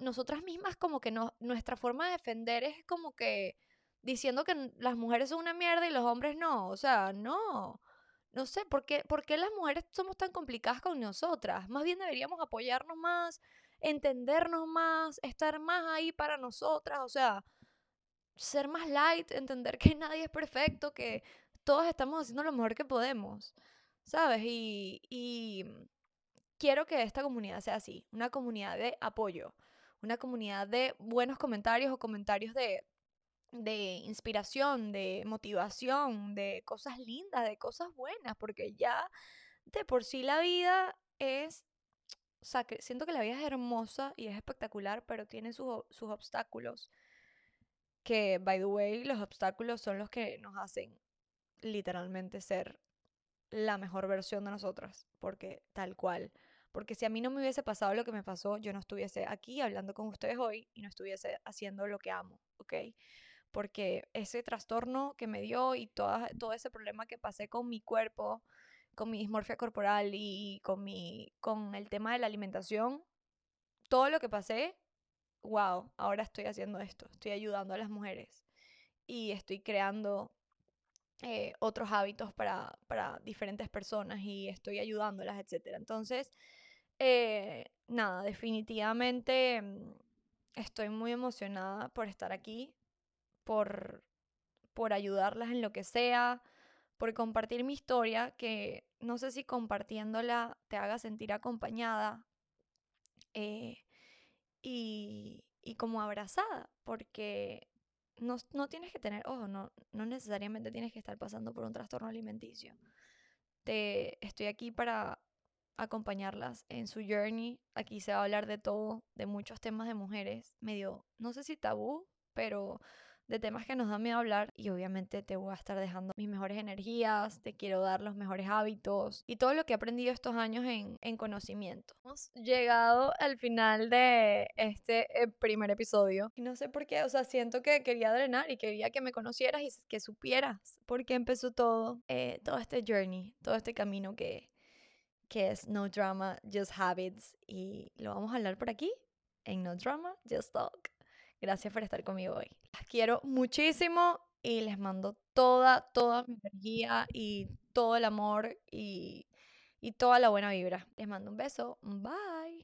nosotras 0.00 0.42
mismas 0.42 0.76
como 0.76 1.00
que 1.00 1.10
no, 1.10 1.34
nuestra 1.40 1.76
forma 1.76 2.06
de 2.06 2.12
defender 2.12 2.64
es 2.64 2.84
como 2.86 3.14
que 3.14 3.56
diciendo 4.02 4.44
que 4.44 4.72
las 4.78 4.96
mujeres 4.96 5.28
son 5.30 5.40
una 5.40 5.54
mierda 5.54 5.86
y 5.86 5.92
los 5.92 6.04
hombres 6.04 6.36
no, 6.36 6.68
o 6.68 6.76
sea, 6.76 7.12
no 7.12 7.80
no 8.32 8.46
sé, 8.46 8.64
¿por 8.64 8.84
qué, 8.84 9.04
¿por 9.08 9.24
qué 9.24 9.36
las 9.36 9.50
mujeres 9.56 9.84
somos 9.90 10.16
tan 10.16 10.32
complicadas 10.32 10.80
con 10.80 11.00
nosotras? 11.00 11.68
Más 11.68 11.84
bien 11.84 11.98
deberíamos 11.98 12.40
apoyarnos 12.40 12.96
más, 12.96 13.40
entendernos 13.80 14.66
más, 14.68 15.18
estar 15.22 15.58
más 15.58 15.84
ahí 15.86 16.12
para 16.12 16.36
nosotras, 16.36 17.00
o 17.00 17.08
sea, 17.08 17.44
ser 18.36 18.68
más 18.68 18.88
light, 18.88 19.30
entender 19.32 19.78
que 19.78 19.94
nadie 19.96 20.24
es 20.24 20.30
perfecto, 20.30 20.92
que 20.94 21.22
todos 21.64 21.86
estamos 21.86 22.22
haciendo 22.22 22.44
lo 22.44 22.52
mejor 22.52 22.74
que 22.74 22.84
podemos, 22.84 23.54
¿sabes? 24.04 24.42
Y, 24.44 25.02
y 25.10 25.64
quiero 26.60 26.86
que 26.86 27.02
esta 27.02 27.22
comunidad 27.24 27.60
sea 27.60 27.74
así, 27.76 28.06
una 28.12 28.30
comunidad 28.30 28.78
de 28.78 28.96
apoyo, 29.00 29.54
una 30.02 30.16
comunidad 30.16 30.68
de 30.68 30.94
buenos 31.00 31.38
comentarios 31.38 31.92
o 31.92 31.98
comentarios 31.98 32.54
de 32.54 32.84
de 33.52 33.74
inspiración, 34.04 34.92
de 34.92 35.22
motivación, 35.26 36.34
de 36.34 36.62
cosas 36.64 36.98
lindas, 36.98 37.44
de 37.48 37.56
cosas 37.56 37.88
buenas, 37.94 38.36
porque 38.36 38.74
ya 38.74 39.10
de 39.66 39.84
por 39.84 40.04
sí 40.04 40.22
la 40.22 40.40
vida 40.40 40.96
es, 41.18 41.64
o 42.40 42.44
sea, 42.44 42.66
siento 42.80 43.06
que 43.06 43.12
la 43.12 43.22
vida 43.22 43.38
es 43.38 43.44
hermosa 43.44 44.14
y 44.16 44.28
es 44.28 44.36
espectacular, 44.36 45.04
pero 45.04 45.26
tiene 45.26 45.52
sus, 45.52 45.84
sus 45.90 46.10
obstáculos, 46.10 46.90
que, 48.02 48.38
by 48.38 48.58
the 48.58 48.64
way, 48.66 49.04
los 49.04 49.20
obstáculos 49.20 49.80
son 49.80 49.98
los 49.98 50.10
que 50.10 50.38
nos 50.38 50.56
hacen 50.56 50.98
literalmente 51.60 52.40
ser 52.40 52.78
la 53.50 53.78
mejor 53.78 54.06
versión 54.06 54.44
de 54.44 54.52
nosotras, 54.52 55.06
porque 55.18 55.62
tal 55.72 55.96
cual. 55.96 56.32
Porque 56.72 56.94
si 56.94 57.04
a 57.04 57.08
mí 57.08 57.20
no 57.20 57.30
me 57.30 57.40
hubiese 57.40 57.62
pasado 57.62 57.94
lo 57.94 58.04
que 58.04 58.12
me 58.12 58.22
pasó, 58.22 58.58
yo 58.58 58.72
no 58.72 58.78
estuviese 58.78 59.26
aquí 59.26 59.60
hablando 59.60 59.94
con 59.94 60.06
ustedes 60.08 60.38
hoy 60.38 60.68
y 60.74 60.82
no 60.82 60.88
estuviese 60.88 61.38
haciendo 61.44 61.86
lo 61.86 61.98
que 61.98 62.10
amo, 62.10 62.40
¿ok? 62.58 62.74
porque 63.50 64.08
ese 64.12 64.42
trastorno 64.42 65.14
que 65.16 65.26
me 65.26 65.40
dio 65.42 65.74
y 65.74 65.86
todo, 65.88 66.26
todo 66.38 66.52
ese 66.52 66.70
problema 66.70 67.06
que 67.06 67.18
pasé 67.18 67.48
con 67.48 67.68
mi 67.68 67.80
cuerpo, 67.80 68.42
con 68.94 69.10
mi 69.10 69.18
dismorfia 69.18 69.56
corporal 69.56 70.10
y 70.14 70.60
con, 70.62 70.84
mi, 70.84 71.32
con 71.40 71.74
el 71.74 71.88
tema 71.88 72.12
de 72.12 72.18
la 72.18 72.26
alimentación, 72.26 73.02
todo 73.88 74.10
lo 74.10 74.20
que 74.20 74.28
pasé, 74.28 74.76
wow, 75.42 75.90
ahora 75.96 76.22
estoy 76.22 76.44
haciendo 76.46 76.78
esto, 76.80 77.08
estoy 77.10 77.32
ayudando 77.32 77.74
a 77.74 77.78
las 77.78 77.90
mujeres 77.90 78.44
y 79.06 79.32
estoy 79.32 79.60
creando 79.60 80.32
eh, 81.22 81.52
otros 81.58 81.90
hábitos 81.92 82.32
para, 82.32 82.78
para, 82.86 83.18
diferentes 83.24 83.68
personas 83.68 84.20
y 84.20 84.48
estoy 84.48 84.78
ayudándolas, 84.78 85.38
etc. 85.38 85.74
Entonces, 85.74 86.30
eh, 87.00 87.64
nada, 87.88 88.22
definitivamente 88.22 89.60
mm, 89.62 89.92
estoy 90.54 90.90
muy 90.90 91.12
emocionada 91.12 91.88
por 91.88 92.08
estar 92.08 92.30
aquí, 92.30 92.74
por, 93.44 94.04
por 94.74 94.92
ayudarlas 94.92 95.50
en 95.50 95.62
lo 95.62 95.72
que 95.72 95.82
sea, 95.82 96.42
por 96.98 97.14
compartir 97.14 97.64
mi 97.64 97.72
historia, 97.72 98.32
que 98.36 98.84
no 99.00 99.16
sé 99.16 99.30
si 99.32 99.44
compartiéndola 99.44 100.58
te 100.68 100.76
haga 100.76 100.98
sentir 100.98 101.32
acompañada 101.32 102.26
eh, 103.32 103.78
y, 104.60 105.42
y, 105.62 105.76
como 105.76 106.02
abrazada, 106.02 106.68
porque 106.84 107.66
no, 108.18 108.36
no, 108.52 108.68
tienes 108.68 108.92
que 108.92 108.98
tener, 108.98 109.26
ojo, 109.26 109.48
no, 109.48 109.72
no 109.92 110.04
necesariamente 110.04 110.70
tienes 110.70 110.92
que 110.92 110.98
estar 110.98 111.16
pasando 111.16 111.54
por 111.54 111.64
un 111.64 111.72
trastorno 111.72 112.08
alimenticio. 112.08 112.76
Te, 113.64 114.18
estoy 114.24 114.46
aquí 114.46 114.70
para 114.70 115.18
acompañarlas 115.82 116.64
en 116.68 116.86
su 116.86 117.00
journey. 117.00 117.60
Aquí 117.74 118.00
se 118.00 118.12
va 118.12 118.20
a 118.20 118.24
hablar 118.24 118.46
de 118.46 118.58
todo, 118.58 119.02
de 119.14 119.26
muchos 119.26 119.60
temas 119.60 119.88
de 119.88 119.94
mujeres, 119.94 120.54
medio, 120.60 121.06
no 121.18 121.32
sé 121.32 121.42
si 121.42 121.56
tabú, 121.56 122.06
pero 122.34 122.80
de 123.30 123.38
temas 123.38 123.64
que 123.64 123.76
nos 123.76 123.88
da 123.88 123.98
miedo 123.98 124.18
hablar 124.18 124.52
y 124.56 124.70
obviamente 124.70 125.22
te 125.22 125.36
voy 125.36 125.52
a 125.52 125.54
estar 125.54 125.78
dejando 125.78 126.12
mis 126.16 126.28
mejores 126.28 126.58
energías, 126.58 127.40
te 127.42 127.54
quiero 127.54 127.80
dar 127.80 128.00
los 128.00 128.16
mejores 128.16 128.48
hábitos 128.48 129.22
y 129.26 129.36
todo 129.36 129.54
lo 129.54 129.64
que 129.64 129.72
he 129.72 129.76
aprendido 129.76 130.12
estos 130.12 130.34
años 130.34 130.64
en, 130.64 130.98
en 131.00 131.16
conocimiento. 131.16 131.94
Hemos 132.04 132.32
llegado 132.34 133.12
al 133.20 133.38
final 133.38 133.88
de 133.88 134.48
este 134.56 135.06
eh, 135.22 135.28
primer 135.28 135.70
episodio 135.70 136.32
y 136.34 136.42
no 136.42 136.56
sé 136.56 136.68
por 136.68 136.86
qué, 136.86 137.04
o 137.04 137.08
sea, 137.08 137.22
siento 137.22 137.62
que 137.62 137.84
quería 137.84 138.12
drenar 138.12 138.50
y 138.50 138.56
quería 138.56 138.90
que 138.90 139.00
me 139.00 139.12
conocieras 139.12 139.62
y 139.62 139.68
que 139.88 140.00
supieras 140.00 140.80
por 140.84 141.04
qué 141.06 141.14
empezó 141.14 141.52
todo, 141.52 142.02
eh, 142.08 142.40
todo 142.44 142.58
este 142.58 142.82
journey, 142.86 143.36
todo 143.42 143.54
este 143.54 143.74
camino 143.74 144.16
que, 144.16 144.50
que 145.30 145.50
es 145.52 145.68
No 145.68 145.88
Drama, 145.90 146.38
Just 146.52 146.72
Habits 146.78 147.38
y 147.48 147.92
lo 147.98 148.14
vamos 148.14 148.32
a 148.34 148.36
hablar 148.38 148.58
por 148.58 148.70
aquí 148.70 148.92
en 149.46 149.64
No 149.64 149.76
Drama, 149.76 150.14
Just 150.30 150.52
Talk. 150.54 150.90
Gracias 151.40 151.72
por 151.72 151.82
estar 151.84 152.04
conmigo 152.04 152.36
hoy. 152.36 152.50
Las 152.74 152.84
quiero 152.88 153.20
muchísimo 153.24 154.20
y 154.42 154.62
les 154.62 154.78
mando 154.78 155.16
toda, 155.34 155.90
toda 155.92 156.24
mi 156.28 156.36
energía 156.44 157.06
y 157.14 157.48
todo 157.72 157.96
el 157.96 158.04
amor 158.06 158.58
y, 158.70 159.26
y 159.80 159.92
toda 159.92 160.18
la 160.18 160.30
buena 160.30 160.50
vibra. 160.50 160.88
Les 160.96 161.08
mando 161.08 161.30
un 161.30 161.38
beso. 161.38 161.78
Bye. 161.82 162.58